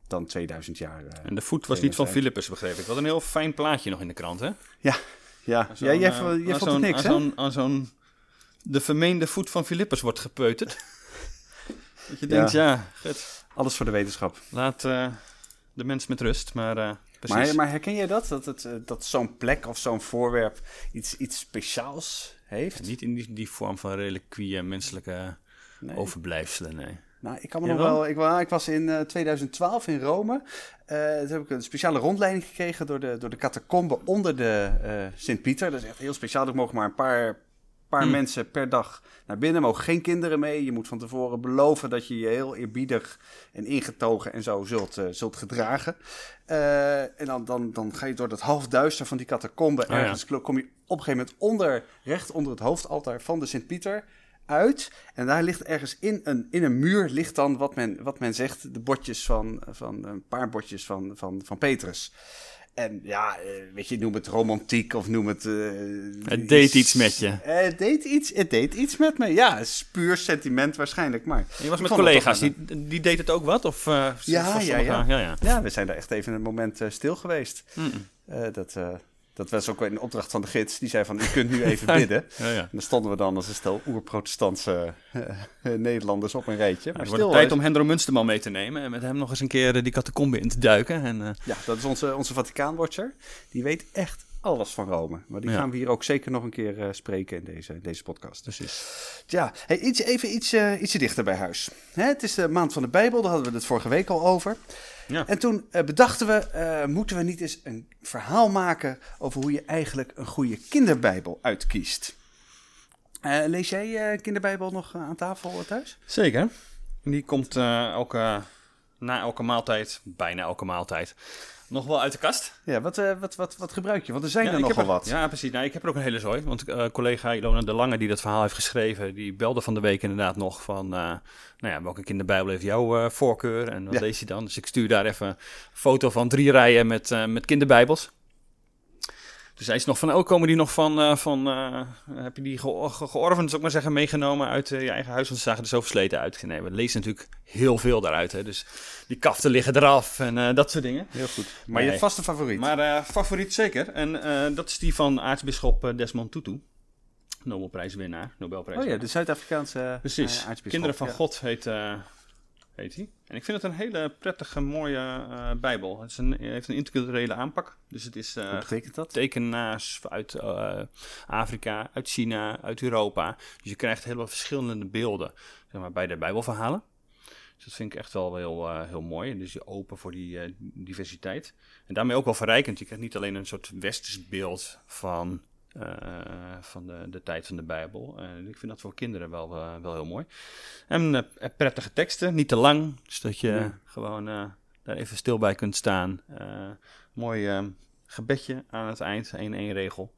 dan 0.08 0.26
2000 0.26 0.78
jaar. 0.78 1.06
eh. 1.06 1.20
En 1.24 1.36
de 1.36 1.42
voet 1.42 1.68
was 1.68 1.82
niet 1.82 1.96
van 1.96 2.06
72. 2.06 2.12
Philippus, 2.12 2.50
begreep 2.50 2.78
ik. 2.78 2.86
Wat 2.86 2.98
een 2.98 3.04
heel 3.04 3.22
fijn 3.22 3.54
plaatje 3.54 3.90
nog 3.90 4.02
in 4.02 4.08
de 4.08 4.14
krant, 4.14 4.40
hè? 4.40 4.46
Ja, 4.46 4.56
ja. 4.80 4.96
Ja 5.44 5.68
jij, 5.76 5.94
eh, 5.94 6.46
jij 6.46 6.58
vond 6.58 6.72
het 6.72 6.82
niks, 6.82 7.04
hè? 7.04 7.32
Aan 7.36 7.52
zo'n... 7.52 7.90
De 8.64 8.82
vermeende 8.82 9.28
voet 9.28 9.50
van 9.50 9.66
Philippus 9.66 10.02
wordt 10.02 10.20
gepeuterd. 10.20 10.78
dat 12.10 12.20
je 12.20 12.28
denkt, 12.28 12.52
ja, 12.52 12.88
goed, 13.02 13.46
Alles 13.54 13.76
voor 13.76 13.86
de 13.86 13.92
wetenschap. 13.92 14.38
laat 14.50 14.86
eh, 14.86 15.08
de 15.74 15.84
mens 15.84 16.08
met 16.08 16.22
rust. 16.22 16.54
Maar 16.54 16.78
eh, 16.78 16.92
precies. 17.20 17.46
Maar, 17.46 17.56
maar 17.56 17.70
herken 17.70 17.96
jij 17.96 18.08
dat? 18.08 18.28
Dat, 18.28 18.46
het, 18.46 18.68
dat 18.86 19.06
zo'n 19.06 19.38
plek 19.38 19.68
of 19.68 19.78
zo'n 19.78 20.02
voorwerp 20.02 20.62
iets, 20.92 21.18
iets 21.18 21.40
speciaals 21.40 22.36
heeft? 22.46 22.82
Niet 22.82 23.02
in 23.02 23.14
die, 23.14 23.34
die 23.34 23.50
vorm 23.50 23.78
van 23.78 23.92
reliquieën, 23.92 24.68
menselijke 24.68 25.38
Nee. 25.80 25.96
overblijfselen, 25.98 26.76
nee. 26.76 26.98
Nou, 27.22 27.38
ik 27.42 27.50
kan 27.50 27.62
me 27.62 27.68
nog 27.68 27.78
wel? 27.78 28.08
Ik, 28.08 28.16
wa- 28.16 28.40
ik 28.40 28.50
was 28.50 28.68
in 28.68 28.90
eh, 28.90 29.00
2012 29.00 29.88
in 29.88 30.00
Rome. 30.00 30.42
Eh 30.86 31.18
toen 31.20 31.28
heb 31.28 31.42
ik 31.42 31.50
een 31.50 31.62
speciale 31.62 32.00
rondleiding 32.00 32.44
gekregen 32.46 32.86
door 32.86 33.00
de, 33.00 33.16
door 33.18 33.30
de 33.30 33.36
catacombe 33.36 34.00
onder 34.06 34.36
de 34.36 34.70
eh, 34.84 34.92
Sint-Pieter. 35.16 35.72
Dat 35.72 35.82
is 35.82 35.88
echt 35.88 35.98
heel 35.98 36.14
speciaal. 36.14 36.48
Er 36.48 36.56
mogen 36.56 36.76
maar 36.76 36.86
een 36.86 36.96
paar, 36.96 37.38
paar 37.90 38.02
Hmm. 38.02 38.12
mensen 38.12 38.52
per 38.52 38.70
dag 38.70 39.04
naar 39.28 39.38
binnen. 39.38 39.62
Mogen 39.62 39.84
geen 39.84 40.02
kinderen 40.02 40.40
mee. 40.40 40.64
Je 40.64 40.72
moet 40.72 40.88
van 40.88 40.98
tevoren 40.98 41.42
beloven 41.42 41.90
dat 41.90 42.08
je 42.08 42.18
je 42.20 42.28
heel 42.28 42.56
eerbiedig 42.56 43.20
en 43.54 43.66
ingetogen 43.66 44.34
en 44.34 44.44
zo 44.44 44.64
zult, 44.64 44.98
eh, 44.98 45.06
zult 45.12 45.36
gedragen. 45.36 45.96
Eh, 46.46 47.02
en 47.02 47.26
dan, 47.26 47.46
dan, 47.46 47.72
dan 47.74 47.94
ga 47.96 48.06
je 48.06 48.14
door 48.14 48.30
dat 48.30 48.40
halfduister 48.42 49.06
van 49.06 49.18
die 49.18 49.26
catacombe. 49.26 49.86
ja. 49.88 49.94
ergens 50.00 50.26
kom 50.26 50.58
je 50.58 50.68
op 50.88 50.98
een 50.98 51.04
gegeven 51.04 51.18
moment 51.18 51.36
onder, 51.38 51.84
recht 52.04 52.32
onder 52.32 52.52
het 52.52 52.62
hoofdaltaar 52.62 53.22
van 53.22 53.40
de 53.40 53.46
Sint-Pieter 53.46 54.04
uit. 54.50 54.92
En 55.14 55.26
daar 55.26 55.44
ligt 55.44 55.64
ergens 55.64 55.98
in 56.00 56.20
een, 56.24 56.48
in 56.52 56.64
een 56.64 56.80
muur 56.80 57.10
ligt 57.10 57.36
dan 57.36 57.58
wat 57.58 57.76
men, 57.76 58.04
wat 58.04 58.20
men 58.20 58.34
zegt, 58.36 58.74
de 58.74 58.80
botjes 58.80 59.26
van, 59.26 59.62
van 59.70 60.06
een 60.06 60.24
paar 60.28 60.50
botjes 60.50 60.86
van, 60.86 61.12
van, 61.16 61.42
van 61.46 61.58
Petrus. 61.58 62.14
En 62.74 63.00
ja, 63.04 63.38
eh, 63.38 63.50
weet 63.74 63.88
je, 63.88 63.98
noem 63.98 64.14
het 64.14 64.28
romantiek 64.28 64.94
of 64.94 65.08
noem 65.08 65.28
het... 65.28 65.46
eh, 65.46 65.54
Het 66.24 66.50
deed 66.50 66.74
iets 66.74 66.94
met 66.94 67.18
je. 67.18 67.28
Eh, 67.28 67.62
Het 67.62 67.78
deed 67.78 68.04
iets, 68.04 68.32
het 68.36 68.50
deed 68.50 68.74
iets 68.74 68.98
met 68.98 69.18
me. 69.18 69.28
Ja, 69.34 69.58
het 69.58 69.68
is 69.68 69.88
puur 69.92 70.18
sentiment 70.18 70.76
waarschijnlijk, 70.76 71.26
maar... 71.26 71.40
En 71.58 71.64
je 71.64 71.70
was 71.70 71.82
met 71.82 71.92
collega's, 71.92 72.40
die, 72.40 72.56
die 72.88 73.00
deed 73.00 73.18
het 73.18 73.30
ook 73.30 73.46
wat? 73.46 73.66
Of, 73.66 73.88
eh, 73.88 74.12
Ja, 74.24 74.60
ja, 74.60 74.78
ja. 74.78 75.06
ja, 75.08 75.20
ja. 75.20 75.38
Ja, 75.42 75.62
we 75.62 75.70
zijn 75.70 75.88
daar 75.88 75.96
echt 75.96 76.12
even 76.12 76.34
een 76.34 76.42
moment 76.42 76.82
eh, 76.82 76.90
stil 76.90 77.16
geweest. 77.16 77.64
Mm. 77.74 77.92
Eh, 78.26 78.48
dat, 78.52 78.76
eh, 78.76 78.90
dat 79.40 79.50
was 79.50 79.70
ook 79.70 79.82
een 79.82 80.00
opdracht 80.00 80.32
van 80.32 80.42
de 80.42 80.48
gids. 80.48 80.80
Die 80.80 80.90
zei 80.90 81.06
van, 81.06 81.20
u 81.20 81.24
kunt 81.34 81.50
nu 81.50 81.64
even 81.72 81.86
bidden. 81.96 82.26
Ja, 82.38 82.50
ja. 82.52 82.60
En 82.62 82.70
dan 82.72 82.82
stonden 82.82 83.12
we 83.12 83.18
dan 83.18 83.36
als 83.36 83.48
een 83.48 83.54
stel 83.54 83.82
oerprotestantse 83.88 84.94
eh, 85.12 85.74
Nederlanders 85.78 86.36
op 86.36 86.48
een 86.48 86.56
rijtje. 86.56 86.92
Maar 86.92 87.02
het 87.02 87.10
wordt 87.10 87.32
tijd 87.32 87.52
om 87.52 87.60
Hendro 87.60 87.84
Munsterman 87.84 88.26
mee 88.26 88.40
te 88.40 88.50
nemen 88.50 88.82
en 88.82 88.92
met 88.92 89.02
hem 89.02 89.18
nog 89.18 89.30
eens 89.30 89.40
een 89.40 89.48
keer 89.48 89.76
eh, 89.76 89.84
die 89.84 89.92
catacombe 89.92 90.40
in 90.40 90.50
te 90.50 90.60
duiken. 90.60 91.04
En, 91.04 91.36
Ja, 91.44 91.56
dat 91.66 91.78
is 91.78 91.86
onze, 91.86 92.16
onze 92.16 92.34
Vaticaanwatcher. 92.34 93.14
Die 93.52 93.64
weet 93.64 93.86
echt 93.92 94.26
alles 94.42 94.70
van 94.70 94.88
Rome. 94.90 95.20
Maar 95.28 95.42
die 95.42 95.50
Ja. 95.50 95.56
gaan 95.58 95.72
we 95.72 95.78
hier 95.78 95.88
ook 95.90 96.04
zeker 96.04 96.32
nog 96.32 96.44
een 96.44 96.50
keer 96.50 96.88
spreken 96.92 97.38
in 97.38 97.44
deze, 97.44 97.82
deze 97.82 98.04
podcast. 98.04 98.42
precies. 98.44 98.84
Ja, 99.28 99.54
hey, 99.66 99.78
iets, 99.80 100.00
even 100.02 100.34
iets, 100.36 100.54
ietsje 100.54 100.98
dichter 100.98 101.24
bij 101.24 101.36
huis. 101.36 101.70
Hè, 101.94 102.04
het 102.04 102.24
is 102.24 102.34
de 102.34 102.48
maand 102.50 102.74
van 102.74 102.82
de 102.82 102.88
Bijbel, 102.88 103.22
daar 103.22 103.32
hadden 103.32 103.50
we 103.52 103.58
het 103.58 103.66
vorige 103.68 103.90
week 103.90 104.10
al 104.10 104.28
over. 104.28 104.58
Ja. 105.10 105.28
En 105.28 105.40
toen 105.40 105.66
eh, 105.72 105.84
bedachten 105.84 106.28
we, 106.28 106.34
eh, 106.34 106.86
moeten 106.86 107.18
we 107.18 107.24
niet 107.24 107.42
eens 107.42 107.60
een 107.64 107.88
verhaal 108.02 108.50
maken 108.50 109.00
over 109.18 109.42
hoe 109.42 109.52
je 109.52 109.64
eigenlijk 109.66 110.12
een 110.16 110.26
goede 110.26 110.58
kinderbijbel 110.58 111.40
uitkiest. 111.42 112.16
Eh, 113.22 113.44
lees 113.46 113.70
jij 113.70 114.18
kinderbijbel 114.18 114.72
nog 114.72 114.96
aan 114.96 115.16
tafel 115.16 115.66
thuis? 115.66 115.98
Zeker. 116.06 116.48
Die 117.04 117.24
komt 117.24 117.56
elke, 117.56 118.42
na 118.98 119.20
elke 119.20 119.44
maaltijd, 119.44 120.02
bijna 120.04 120.42
elke 120.42 120.66
maaltijd, 120.66 121.16
nog 121.70 121.86
wel 121.86 122.02
uit 122.02 122.12
de 122.12 122.18
kast. 122.18 122.60
Ja, 122.64 122.82
wat, 122.82 122.98
eh, 122.98 123.12
wat, 123.20 123.36
wat, 123.36 123.58
wat 123.58 123.72
gebruik 123.74 124.06
je? 124.06 124.12
Want 124.12 124.24
er 124.24 124.30
zijn 124.30 124.46
Ja, 124.46 124.52
er 124.52 124.60
nogal 124.60 124.76
heb 124.78 124.86
er- 124.86 124.92
wat. 124.92 125.08
Ja, 125.08 125.28
precies. 125.28 125.52
Nou, 125.52 125.66
ik 125.66 125.74
heb 125.74 125.84
er 125.84 125.90
ook 125.90 125.96
een 125.96 126.02
hele 126.02 126.20
zooi. 126.20 126.42
Want 126.42 126.68
eh, 126.68 126.86
collega 126.92 127.34
Ilona 127.34 127.62
de 127.62 127.74
Lange, 127.74 127.98
die 127.98 128.08
dat 128.08 128.22
verhaal 128.22 128.42
heeft 128.42 128.54
geschreven, 128.54 129.14
die 129.14 129.34
belde 129.34 129.62
van 129.62 129.74
de 129.74 129.80
week 129.80 130.02
inderdaad 130.02 130.36
nog 130.36 130.62
van, 130.62 130.86
eh, 130.86 130.90
nou 131.60 131.74
ja, 131.74 131.82
welke 131.84 132.04
kinderbijbel 132.04 132.50
heeft 132.50 132.64
jouw 132.64 133.10
voorkeur 133.10 133.68
en 133.70 133.86
wat 133.86 133.94
Ja. 133.94 134.00
lees 134.00 134.20
je 134.20 134.26
dan? 134.26 134.46
Dus 134.46 134.58
ik 134.58 134.66
stuur 134.66 134.88
daar 134.88 135.06
even 135.06 135.28
een 135.28 135.36
foto 135.74 136.10
van 136.10 136.30
drie 136.30 136.52
rijen 136.52 136.88
met, 136.88 137.26
met 137.28 137.46
kinderbijbels. 137.46 138.10
Dus 139.60 139.68
hij 139.68 139.76
is 139.78 139.86
nog 139.86 140.00
van, 140.00 140.14
oh, 140.14 140.26
komen 140.26 140.48
die 140.48 140.56
nog 140.56 140.74
van, 140.74 141.00
eh, 141.00 141.16
van 141.16 141.48
eh, 141.48 141.82
heb 142.16 142.36
je 142.36 142.42
die 142.42 142.58
ge- 142.58 142.88
ge- 142.90 143.08
georven, 143.08 143.44
zou 143.44 143.56
ik 143.56 143.62
maar 143.62 143.72
zeggen, 143.72 143.94
meegenomen 143.94 144.48
uit 144.48 144.72
eh, 144.72 144.82
je 144.82 144.90
eigen 144.92 145.12
huis? 145.12 145.28
Want 145.28 145.42
ze 145.42 145.48
zagen 145.48 145.64
er 145.64 145.70
zo 145.70 145.80
versleten 145.80 146.20
uit. 146.20 146.44
Nee, 146.44 146.62
we 146.62 146.72
lezen 146.72 147.00
natuurlijk 147.02 147.28
heel 147.44 147.78
veel 147.78 148.02
daaruit. 148.02 148.32
Hè? 148.32 148.44
Dus 148.44 148.66
die 149.08 149.18
kaften 149.18 149.52
liggen 149.52 149.76
eraf 149.76 150.20
en 150.20 150.56
dat 150.56 150.72
soort 150.72 150.84
dingen. 150.84 151.08
Heel 151.10 151.28
goed. 151.28 151.46
Maar 151.66 151.76
Nee. 151.76 151.84
je 151.84 151.90
hebt 151.90 152.02
vaste 152.02 152.24
favoriet. 152.24 152.60
Maar 152.60 153.04
favoriet 153.04 153.54
zeker. 153.54 153.90
En 153.90 154.12
dat 154.56 154.70
is 154.70 154.78
die 154.78 154.96
van 154.96 155.22
aartsbisschop 155.22 155.94
Desmond 155.96 156.32
Tutu. 156.32 156.62
Nobelprijswinnaar, 157.44 158.34
Nobelprijs. 158.38 158.80
oh 158.84 158.90
ja, 158.90 158.98
de 158.98 159.08
Zuid-Afrikaanse 159.08 159.98
Precies. 160.00 160.32
aartsbisschop. 160.32 160.70
Kinderen 160.72 160.96
van 160.96 161.08
ja. 161.08 161.14
God 161.14 161.40
heet, 161.40 161.66
heet 162.80 162.96
hij. 162.96 163.10
En 163.28 163.36
ik 163.36 163.44
vind 163.44 163.62
het 163.62 163.72
een 163.72 163.78
hele 163.78 164.10
prettige, 164.10 164.60
mooie 164.60 164.98
eh, 164.98 165.52
bijbel. 165.54 166.02
Het 166.02 166.12
is 166.12 166.18
een, 166.18 166.36
heeft 166.40 166.68
een 166.68 166.76
interculturele 166.76 167.34
aanpak. 167.34 167.78
Dus 167.88 168.04
het 168.04 168.16
is 168.16 168.34
Wat 168.34 168.60
betekent 168.60 168.96
dat? 168.96 169.14
tekenaars 169.14 170.00
uit 170.10 170.34
eh, 170.34 170.82
Afrika, 171.28 171.90
uit 171.94 172.10
China, 172.10 172.62
uit 172.62 172.82
Europa. 172.82 173.36
Dus 173.36 173.70
je 173.72 173.76
krijgt 173.76 174.04
heel 174.04 174.16
veel 174.16 174.28
verschillende 174.28 174.86
beelden 174.86 175.32
zeg 175.72 175.82
maar, 175.82 175.92
bij 175.92 176.08
de 176.08 176.18
bijbelverhalen. 176.18 176.84
Dus 177.56 177.68
dat 177.68 177.74
vind 177.74 177.94
ik 177.94 178.00
echt 178.00 178.14
wel 178.14 178.36
heel, 178.36 178.82
heel 178.82 179.02
mooi. 179.02 179.38
Dus 179.38 179.54
je 179.54 179.68
open 179.68 179.98
voor 179.98 180.12
die 180.12 180.56
diversiteit. 180.58 181.54
En 181.88 181.94
daarmee 181.94 182.16
ook 182.16 182.26
wel 182.26 182.34
verrijkend. 182.34 182.80
Je 182.80 182.86
krijgt 182.86 183.04
niet 183.04 183.16
alleen 183.16 183.36
een 183.36 183.46
soort 183.46 183.72
westers 183.80 184.28
beeld 184.28 184.80
van, 184.86 185.42
eh, 185.74 186.58
van 186.62 186.88
de, 186.88 187.06
de 187.10 187.24
tijd 187.24 187.48
van 187.48 187.56
de 187.56 187.64
Bijbel. 187.64 188.16
Eh, 188.18 188.48
ik 188.48 188.58
vind 188.58 188.72
dat 188.72 188.82
voor 188.82 188.94
kinderen 188.94 189.30
wel, 189.30 189.56
eh, 189.56 189.76
wel 189.82 189.94
heel 189.94 190.06
mooi. 190.06 190.26
En 190.88 191.28
prettige 191.58 191.94
teksten, 191.94 192.36
niet 192.36 192.48
te 192.48 192.56
lang. 192.56 193.02
Dus 193.06 193.22
dat 193.22 193.40
je 193.40 193.48
Ja. 193.48 193.80
gewoon 193.84 194.26
daar 194.84 194.96
even 194.98 195.18
stil 195.18 195.38
bij 195.38 195.56
kunt 195.56 195.76
staan. 195.76 196.22
Mooi 197.14 197.74
gebedje 198.06 198.64
aan 198.70 198.88
het 198.88 199.00
eind, 199.00 199.34
één 199.34 199.54
één 199.54 199.74
regel. 199.74 200.14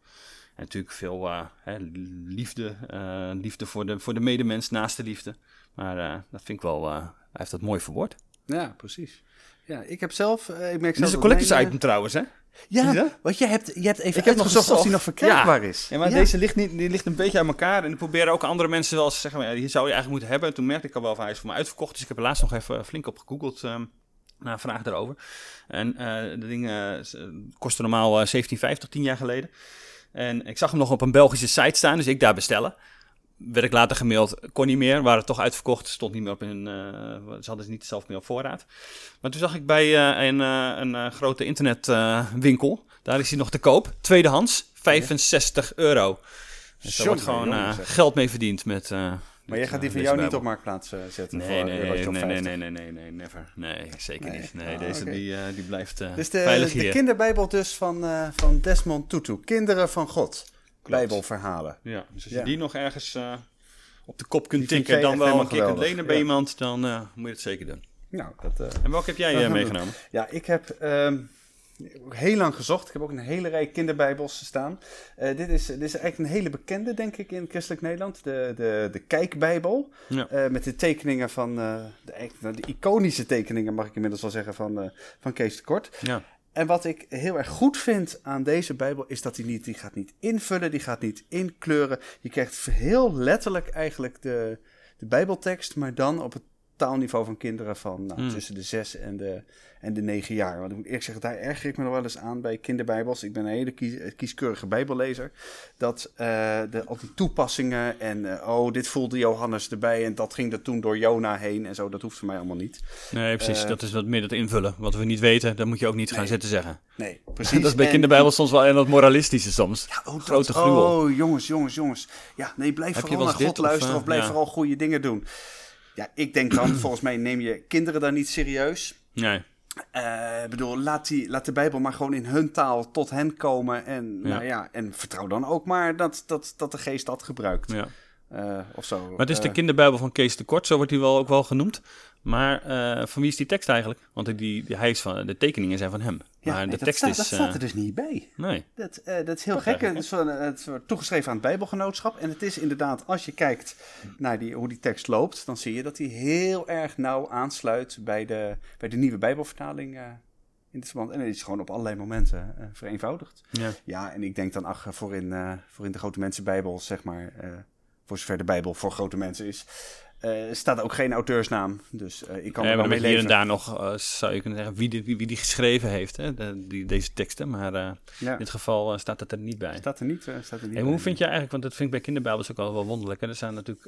En 0.56 0.63
natuurlijk 0.63 0.94
veel 0.94 1.27
hè, 1.56 1.77
liefde, 2.25 2.75
liefde 3.42 3.65
voor 3.65 3.86
de, 3.86 4.00
voor 4.00 4.13
de 4.13 4.19
medemens, 4.19 4.69
naast 4.69 4.98
de 4.98 5.03
liefde. 5.03 5.36
Maar 5.74 6.25
dat 6.30 6.44
vind 6.44 6.57
ik 6.57 6.62
wel, 6.62 6.92
hij 6.92 7.12
heeft 7.33 7.51
dat 7.51 7.62
mooi 7.62 7.80
verwoord. 7.80 8.15
Ja, 8.45 8.74
precies. 8.77 9.24
Ja, 9.65 9.81
ik 9.81 10.00
heb 10.00 10.12
zelf... 10.12 10.50
ik 10.50 10.56
merk 10.56 10.81
Dit 10.81 10.95
zelf 10.95 11.07
is 11.07 11.13
een 11.13 11.19
collectors 11.19 11.62
item 11.62 11.77
trouwens, 11.77 12.13
hè? 12.13 12.21
Ja, 12.68 13.07
want 13.21 13.38
je 13.38 13.48
hebt, 13.48 13.71
je 13.74 13.81
hebt 13.81 14.00
even 14.00 14.19
Ik 14.19 14.25
heb 14.25 14.36
nog 14.36 14.45
uitgezocht 14.45 14.71
of 14.71 14.81
die 14.81 14.92
nog 14.92 15.03
gezocht. 15.03 15.19
verkrijgbaar 15.19 15.63
is. 15.63 15.88
Ja, 15.89 15.98
maar 15.98 16.09
deze 16.09 16.38
ligt, 16.38 16.56
niet, 16.56 16.77
die 16.77 16.89
ligt 16.89 17.06
een 17.06 17.15
beetje 17.15 17.39
aan 17.39 17.48
elkaar. 17.48 17.83
En 17.83 17.92
ik 17.92 17.98
proberen 17.98 18.33
ook 18.33 18.44
andere 18.44 18.69
mensen 18.69 18.95
wel 18.95 19.06
eens 19.06 19.13
te 19.13 19.21
zeggen, 19.21 19.39
maar 19.39 19.50
ja, 19.50 19.56
die 19.56 19.68
zou 19.68 19.88
je 19.88 19.94
eigenlijk 19.94 20.12
moeten 20.12 20.30
hebben. 20.30 20.50
En 20.50 20.56
toen 20.56 20.65
merkte 20.65 20.88
ik 20.88 20.95
al 20.95 21.01
wel 21.01 21.15
van, 21.15 21.24
hij 21.24 21.33
is 21.33 21.39
voor 21.39 21.48
mij 21.48 21.57
uitverkocht. 21.57 21.92
Dus 21.92 22.01
ik 22.01 22.07
heb 22.07 22.18
er 22.18 22.24
laatst 22.24 22.42
nog 22.42 22.53
even 22.53 22.86
flink 22.86 23.07
op 23.07 23.18
gegoogeld, 23.18 23.63
ehm 23.63 23.86
naar 24.39 24.53
een 24.53 24.59
vraag 24.59 24.81
daarover. 24.81 25.15
En 25.68 25.98
eh 25.98 26.39
de 26.39 26.48
dingen 26.48 27.06
kostte 27.57 27.81
normaal 27.81 28.21
eh, 28.21 28.44
17,50, 28.44 28.89
10 28.89 29.01
jaar 29.01 29.18
geleden. 29.18 29.50
En 30.12 30.45
ik 30.45 30.57
zag 30.57 30.69
hem 30.69 30.80
nog 30.80 30.92
op 30.92 31.01
een 31.01 31.12
Belgische 31.12 31.48
site 31.48 31.77
staan, 31.77 31.98
dus 31.98 32.07
ik 32.07 32.19
daar 32.19 32.33
bestellen. 32.33 32.75
Werd 33.51 33.65
ik 33.65 33.71
later 33.71 33.95
gemaild, 33.98 34.33
kon 34.53 34.67
niet 34.67 34.77
meer, 34.77 35.01
waren 35.01 35.25
toch 35.25 35.39
uitverkocht, 35.39 35.88
stond 35.88 36.13
niet 36.13 36.24
meer 36.24 36.31
op 36.31 36.39
hun, 36.39 36.67
eh, 36.67 36.74
ze 37.39 37.45
hadden 37.45 37.65
ze 37.65 37.71
niet 37.71 37.86
zelf 37.86 38.07
meer 38.07 38.17
op 38.17 38.25
voorraad. 38.25 38.65
Maar 39.19 39.31
toen 39.31 39.39
zag 39.39 39.55
ik 39.55 39.65
bij 39.65 39.86
eh, 39.95 40.25
een, 40.27 40.41
eh, 40.41 40.74
een 40.77 41.12
grote 41.12 41.45
internetwinkel, 41.45 42.86
daar 43.01 43.19
is 43.19 43.29
hij 43.29 43.38
nog 43.38 43.50
te 43.50 43.60
koop, 43.60 43.93
tweedehands, 44.01 44.69
65 44.74 45.75
euro. 45.75 46.19
Dus 46.81 46.95
daar 46.95 47.07
wordt 47.07 47.21
gewoon 47.21 47.74
geld 47.74 48.15
mee 48.15 48.29
verdiend 48.29 48.65
met... 48.65 48.89
Maar 49.45 49.57
jij 49.60 49.67
gaat 49.67 49.81
die 49.81 49.91
van 49.91 50.01
jou 50.01 50.21
niet 50.21 50.33
op 50.33 50.43
marktplaats 50.43 50.93
zetten 51.10 51.38
Nee, 51.38 51.63
nee, 51.63 51.79
nee, 51.79 51.89
nee, 51.89 52.03
50. 52.03 52.24
nee, 52.41 52.57
nee, 52.57 52.69
nee, 52.69 52.91
nee, 52.91 53.12
never. 53.12 53.51
Nee, 53.55 53.89
zeker 53.98 54.31
niet. 54.31 54.53
Nee, 54.53 54.75
Ah, 54.75 54.79
deze 54.79 55.03
die, 55.03 55.36
die 55.55 55.63
blijft 55.63 56.01
eh 56.01 56.15
Dus 56.15 56.29
de, 56.29 56.41
veilig 56.41 56.71
de 56.71 56.79
hier. 56.79 56.91
kinderbijbel 56.91 57.48
dus 57.48 57.74
van, 57.74 58.05
van 58.36 58.60
Desmond 58.60 59.10
Tutu. 59.10 59.39
Kinderen 59.45 59.89
van 59.89 60.07
God. 60.07 60.51
Bijbelverhalen. 60.90 61.78
Ja, 61.82 62.06
dus 62.14 62.24
als 62.24 62.34
Ja. 62.34 62.40
je 62.40 62.46
die 62.46 62.58
nog 62.58 62.76
ergens 62.76 63.16
eh, 63.16 63.34
op 64.06 64.18
de 64.18 64.26
kop 64.26 64.48
kunt 64.48 64.68
tikken, 64.68 64.94
jij 64.94 65.02
dan 65.02 65.18
wel 65.18 65.40
een 65.40 65.48
keer 65.48 65.66
kunt 65.66 65.78
lenen 65.78 66.06
bij 66.06 66.16
Ja. 66.16 66.22
iemand, 66.22 66.58
dan 66.58 66.86
eh, 66.86 67.02
moet 67.16 67.26
je 67.28 67.32
het 67.34 67.42
zeker 67.42 67.66
doen. 67.66 67.84
Nou, 68.10 68.32
dat... 68.42 68.60
eh, 68.60 68.84
En 68.84 68.92
welke 68.92 69.10
heb 69.10 69.18
jij 69.18 69.44
eh, 69.46 69.52
meegenomen? 69.52 69.94
Ja, 70.12 70.28
ik 70.30 70.46
heb 70.46 70.70
ehm, 70.70 71.18
heel 72.10 72.38
lang 72.38 72.56
gezocht. 72.56 72.88
Ik 72.88 72.94
heb 72.94 73.02
ook 73.02 73.10
een 73.12 73.20
hele 73.20 73.48
rij 73.50 73.68
kinderbijbels 73.68 74.46
staan. 74.46 74.80
Eh, 75.16 75.38
dit, 75.38 75.50
is, 75.50 75.66
dit 75.66 75.82
is 75.82 75.96
eigenlijk 75.96 76.18
een 76.18 76.36
hele 76.38 76.50
bekende, 76.50 76.94
denk 76.94 77.18
ik, 77.18 77.32
in 77.32 77.46
christelijk 77.50 77.82
Nederland. 77.82 78.24
De, 78.24 78.54
de, 78.56 78.90
de 78.92 79.00
Kijkbijbel. 79.00 79.90
Ja. 80.08 80.28
Eh, 80.28 80.48
met 80.50 80.64
de 80.64 80.76
tekeningen 80.76 81.30
van, 81.30 81.60
eh, 81.60 81.84
de, 82.06 82.52
de 82.52 82.64
iconische 82.68 83.26
tekeningen, 83.26 83.74
mag 83.74 83.86
ik 83.86 83.96
inmiddels 83.96 84.22
wel 84.22 84.32
zeggen, 84.32 84.54
van, 84.54 84.82
eh, 84.82 84.90
van 85.20 85.34
Kees 85.34 85.56
de 85.58 85.64
Kort. 85.64 85.98
Ja. 86.02 86.24
En 86.51 86.67
wat 86.67 86.86
ik 86.86 87.05
heel 87.10 87.38
erg 87.38 87.48
goed 87.48 87.77
vind 87.77 88.20
aan 88.24 88.43
deze 88.43 88.74
Bijbel 88.74 89.05
is 89.08 89.22
dat 89.22 89.36
hij 89.36 89.46
niet, 89.46 89.63
die 89.63 89.74
gaat 89.74 89.96
niet 89.96 90.13
invullen, 90.20 90.72
die 90.72 90.79
gaat 90.79 91.01
niet 91.01 91.25
inkleuren. 91.27 92.00
Je 92.20 92.29
krijgt 92.29 92.65
heel 92.65 93.13
letterlijk 93.13 93.67
eigenlijk 93.67 94.22
de, 94.22 94.58
de 94.98 95.05
Bijbeltekst, 95.05 95.75
maar 95.75 95.96
dan 95.96 96.22
op 96.22 96.34
het 96.34 96.43
taalniveau 96.86 97.26
van 97.26 97.38
kinderen 97.38 97.76
van 97.76 98.06
nou, 98.06 98.20
Hmm. 98.22 98.30
tussen 98.30 98.56
de 98.56 98.62
zes 98.62 98.96
en 98.98 99.18
de, 99.18 99.42
en 99.82 99.94
de 99.94 100.02
negen 100.02 100.36
jaar. 100.36 100.60
Want 100.60 100.72
ik 100.72 100.78
moet 100.78 100.86
eerlijk 100.86 101.04
zeggen, 101.04 101.24
daar 101.24 101.38
erger 101.38 101.70
ik 101.70 101.78
me 101.78 101.84
nog 101.84 101.94
wel 101.94 102.04
eens 102.04 102.18
aan 102.18 102.42
bij 102.42 102.58
kinderbijbels. 102.58 103.24
Ik 103.24 103.34
ben 103.34 103.46
een 103.46 103.52
hele 103.52 103.72
kies- 103.72 104.16
kieskeurige 104.16 104.68
bijbellezer. 104.68 105.32
Dat 105.78 106.12
eh, 106.16 106.28
de, 106.72 106.84
al 106.86 106.98
die 107.00 107.14
toepassingen 107.14 108.00
en 108.00 108.40
eh, 108.42 108.48
oh, 108.48 108.72
dit 108.72 108.88
voelde 108.88 109.18
Johannes 109.18 109.70
erbij 109.70 110.06
en 110.06 110.16
dat 110.16 110.34
ging 110.34 110.54
er 110.54 110.62
toen 110.62 110.80
door 110.82 110.98
Jona 110.98 111.38
heen 111.38 111.66
en 111.66 111.76
zo. 111.76 111.90
Dat 111.90 112.02
hoeft 112.02 112.18
voor 112.18 112.28
mij 112.28 112.38
allemaal 112.38 112.56
niet. 112.56 112.80
Nee, 113.12 113.36
precies. 113.36 113.62
Eh, 113.64 113.68
dat 113.70 113.82
is 113.82 113.92
wat 113.92 114.06
meer 114.06 114.22
dat 114.22 114.32
invullen. 114.32 114.76
Wat 114.78 114.96
we 114.96 115.06
niet 115.06 115.20
weten, 115.20 115.56
dat 115.56 115.68
moet 115.68 115.80
je 115.80 115.88
ook 115.88 115.96
niet 115.96 116.12
gaan 116.12 116.28
zitten 116.28 116.50
zeggen. 116.50 116.80
Nee, 116.96 117.22
precies. 117.34 117.58
dat 117.60 117.70
is 117.70 117.76
bij 117.76 117.86
En- 117.86 117.92
kinderbijbel 117.92 118.32
soms 118.32 118.52
wel 118.52 118.66
en 118.66 118.76
dat 118.76 118.88
moralistische 118.88 119.52
soms. 119.52 119.86
Ja, 119.90 120.02
oh, 120.06 120.14
dat- 120.14 120.24
Grote 120.24 120.54
gruwel. 120.54 121.02
Oh, 121.02 121.16
jongens, 121.16 121.48
jongens, 121.48 121.76
jongens. 121.76 122.08
Ja, 122.36 122.54
nee, 122.58 122.74
blijf 122.74 122.96
Heb 122.96 123.08
vooral 123.08 123.26
naar 123.26 123.34
God 123.34 123.60
of, 123.60 123.66
luisteren 123.66 123.96
of, 123.96 124.04
blijf 124.04 124.22
ja. 124.22 124.28
vooral 124.28 124.46
goede 124.46 124.76
dingen 124.76 125.02
doen. 125.02 125.26
Ja, 125.95 126.07
ik 126.13 126.33
denk 126.33 126.53
dan, 126.53 126.67
volgens 126.83 127.01
mij 127.01 127.17
neem 127.17 127.39
je 127.39 127.62
kinderen 127.67 128.01
dan 128.01 128.13
niet 128.13 128.29
serieus. 128.29 128.95
Nee. 129.13 129.43
Ik 130.43 130.50
bedoel, 130.50 130.77
laat, 130.77 131.07
die, 131.07 131.29
laat 131.29 131.45
de 131.45 131.51
Bijbel 131.51 131.79
maar 131.79 131.93
gewoon 131.93 132.13
in 132.13 132.25
hun 132.25 132.51
taal 132.51 132.91
tot 132.91 133.10
hen 133.10 133.38
komen. 133.38 133.86
En, 133.86 134.19
Ja. 134.24 134.29
Nou 134.29 134.43
ja, 134.43 134.69
en 134.71 134.93
vertrouw 134.93 135.27
dan 135.27 135.45
ook 135.45 135.65
maar 135.65 135.95
dat, 135.95 136.24
dat, 136.27 136.53
dat 136.57 136.71
de 136.71 136.77
geest 136.77 137.05
dat 137.05 137.24
gebruikt. 137.24 137.71
Ja. 137.71 137.88
Eh, 138.32 138.60
of 138.76 138.86
zo. 138.86 139.10
Maar 139.10 139.20
het 139.20 139.30
is 139.30 139.40
de 139.40 139.48
Eh, 139.48 139.54
kinderbijbel 139.54 139.98
van 139.98 140.12
Kees 140.12 140.36
de 140.36 140.44
Kort, 140.44 140.68
zo 140.68 140.76
wordt 140.76 140.92
hij 140.92 141.00
wel 141.00 141.18
ook 141.18 141.28
wel 141.28 141.44
genoemd. 141.44 141.82
Maar 142.22 142.62
eh, 142.62 143.08
van 143.08 143.22
wie 143.22 143.32
is 143.32 143.38
die 143.38 143.46
tekst 143.46 143.70
eigenlijk? 143.70 144.00
Want 144.14 144.38
die, 144.38 144.64
die, 144.64 144.78
hij 144.78 144.90
is 144.90 145.02
van, 145.02 145.26
de 145.26 145.38
tekeningen 145.38 145.78
zijn 145.78 145.92
van 145.92 146.02
hem. 146.02 146.20
ja, 146.40 146.52
maar 146.54 146.56
nee, 146.56 146.66
de 146.66 146.72
dat, 146.72 146.80
tekst 146.80 146.98
staat, 146.98 147.10
is... 147.10 147.18
dat 147.18 147.26
staat 147.26 147.54
er 147.54 147.60
dus 147.60 147.74
niet 147.74 147.96
bij. 147.96 148.30
nee. 148.36 148.66
Dat, 148.76 149.02
dat 149.26 149.38
is 149.38 149.44
heel 149.44 149.54
Toch 149.54 149.64
gek. 149.64 149.82
Het 149.82 149.98
is, 149.98 150.08
van, 150.08 150.28
het 150.28 150.66
wordt 150.66 150.88
toegeschreven 150.88 151.28
aan 151.28 151.34
het 151.38 151.46
Bijbelgenootschap. 151.46 152.18
En 152.18 152.30
het 152.30 152.42
is 152.42 152.58
inderdaad, 152.58 153.04
als 153.08 153.26
je 153.26 153.32
kijkt 153.32 153.76
naar 154.18 154.40
die, 154.40 154.54
hoe 154.54 154.68
die 154.68 154.80
tekst 154.80 155.08
loopt, 155.08 155.46
dan 155.46 155.58
zie 155.58 155.74
je 155.74 155.84
dat 155.84 155.98
hij 155.98 156.08
heel 156.08 156.68
erg 156.68 156.98
nauw 156.98 157.30
aansluit 157.30 157.98
bij 158.02 158.26
de, 158.26 158.58
bij 158.78 158.90
de 158.90 158.98
nieuwe 158.98 159.18
Bijbelvertaling. 159.18 159.96
in 160.72 160.80
dit 160.80 160.90
verband. 160.90 161.12
En 161.12 161.20
het 161.20 161.36
is 161.36 161.44
gewoon 161.44 161.60
op 161.60 161.70
allerlei 161.70 161.96
momenten 161.96 162.56
vereenvoudigd. 162.74 163.42
Ja. 163.50 163.72
Ja, 163.84 164.14
en 164.14 164.24
ik 164.24 164.36
denk 164.36 164.54
dan, 164.54 164.66
ach, 164.66 164.88
voor 164.90 165.16
in, 165.16 165.60
voor 165.68 165.86
in 165.86 165.92
de 165.92 166.00
grote 166.00 166.20
mensenbijbel, 166.20 166.80
zeg 166.80 167.04
maar, 167.04 167.34
voor 168.18 168.25
zover 168.27 168.38
de 168.38 168.44
Bijbel 168.53 168.74
voor 168.74 168.91
grote 168.91 169.18
mensen 169.18 169.46
is, 169.46 169.65
eh, 170.20 170.32
staat 170.51 170.82
ook 170.82 170.94
geen 170.94 171.13
auteursnaam. 171.13 171.82
Dus 171.91 172.24
eh, 172.25 172.46
ik 172.46 172.53
kan 172.53 172.63
Nee, 172.63 172.72
er 172.72 172.77
wel 172.77 172.88
mee 172.88 173.00
hier 173.08 173.18
en 173.20 173.27
daar 173.27 173.46
nog 173.46 173.80
eh, 173.80 173.98
zou 173.98 174.34
je 174.34 174.41
kunnen 174.41 174.60
zeggen 174.60 174.77
wie, 174.77 174.89
die- 174.89 175.03
wie, 175.03 175.18
wie 175.18 175.27
die 175.27 175.38
geschreven 175.38 175.89
heeft, 175.89 176.18
hè, 176.18 176.34
de- 176.34 176.68
die, 176.68 176.86
deze 176.86 177.13
teksten. 177.13 177.50
Maar 177.50 177.74
Ja, 177.74 178.32
in 178.32 178.38
dit 178.38 178.50
geval 178.50 178.98
staat 178.98 179.20
het 179.20 179.32
er 179.32 179.38
niet 179.38 179.58
bij. 179.58 179.75
staat 179.77 180.00
er 180.00 180.06
niet, 180.06 180.22
staat 180.41 180.62
er 180.62 180.68
niet 180.68 180.77
En 180.77 180.84
hoe 180.84 181.00
vind 181.00 181.18
je 181.18 181.24
eigenlijk, 181.24 181.51
want 181.51 181.63
dat 181.63 181.74
vind 181.74 181.84
ik 181.86 181.91
bij 181.91 182.00
kinderbijbels 182.03 182.51
ook 182.51 182.60
al 182.60 182.74
wel 182.74 182.86
wonderlijk. 182.86 183.22
Hè? 183.22 183.27
Er, 183.27 183.36
zijn 183.36 183.53
natuurlijk, 183.53 183.86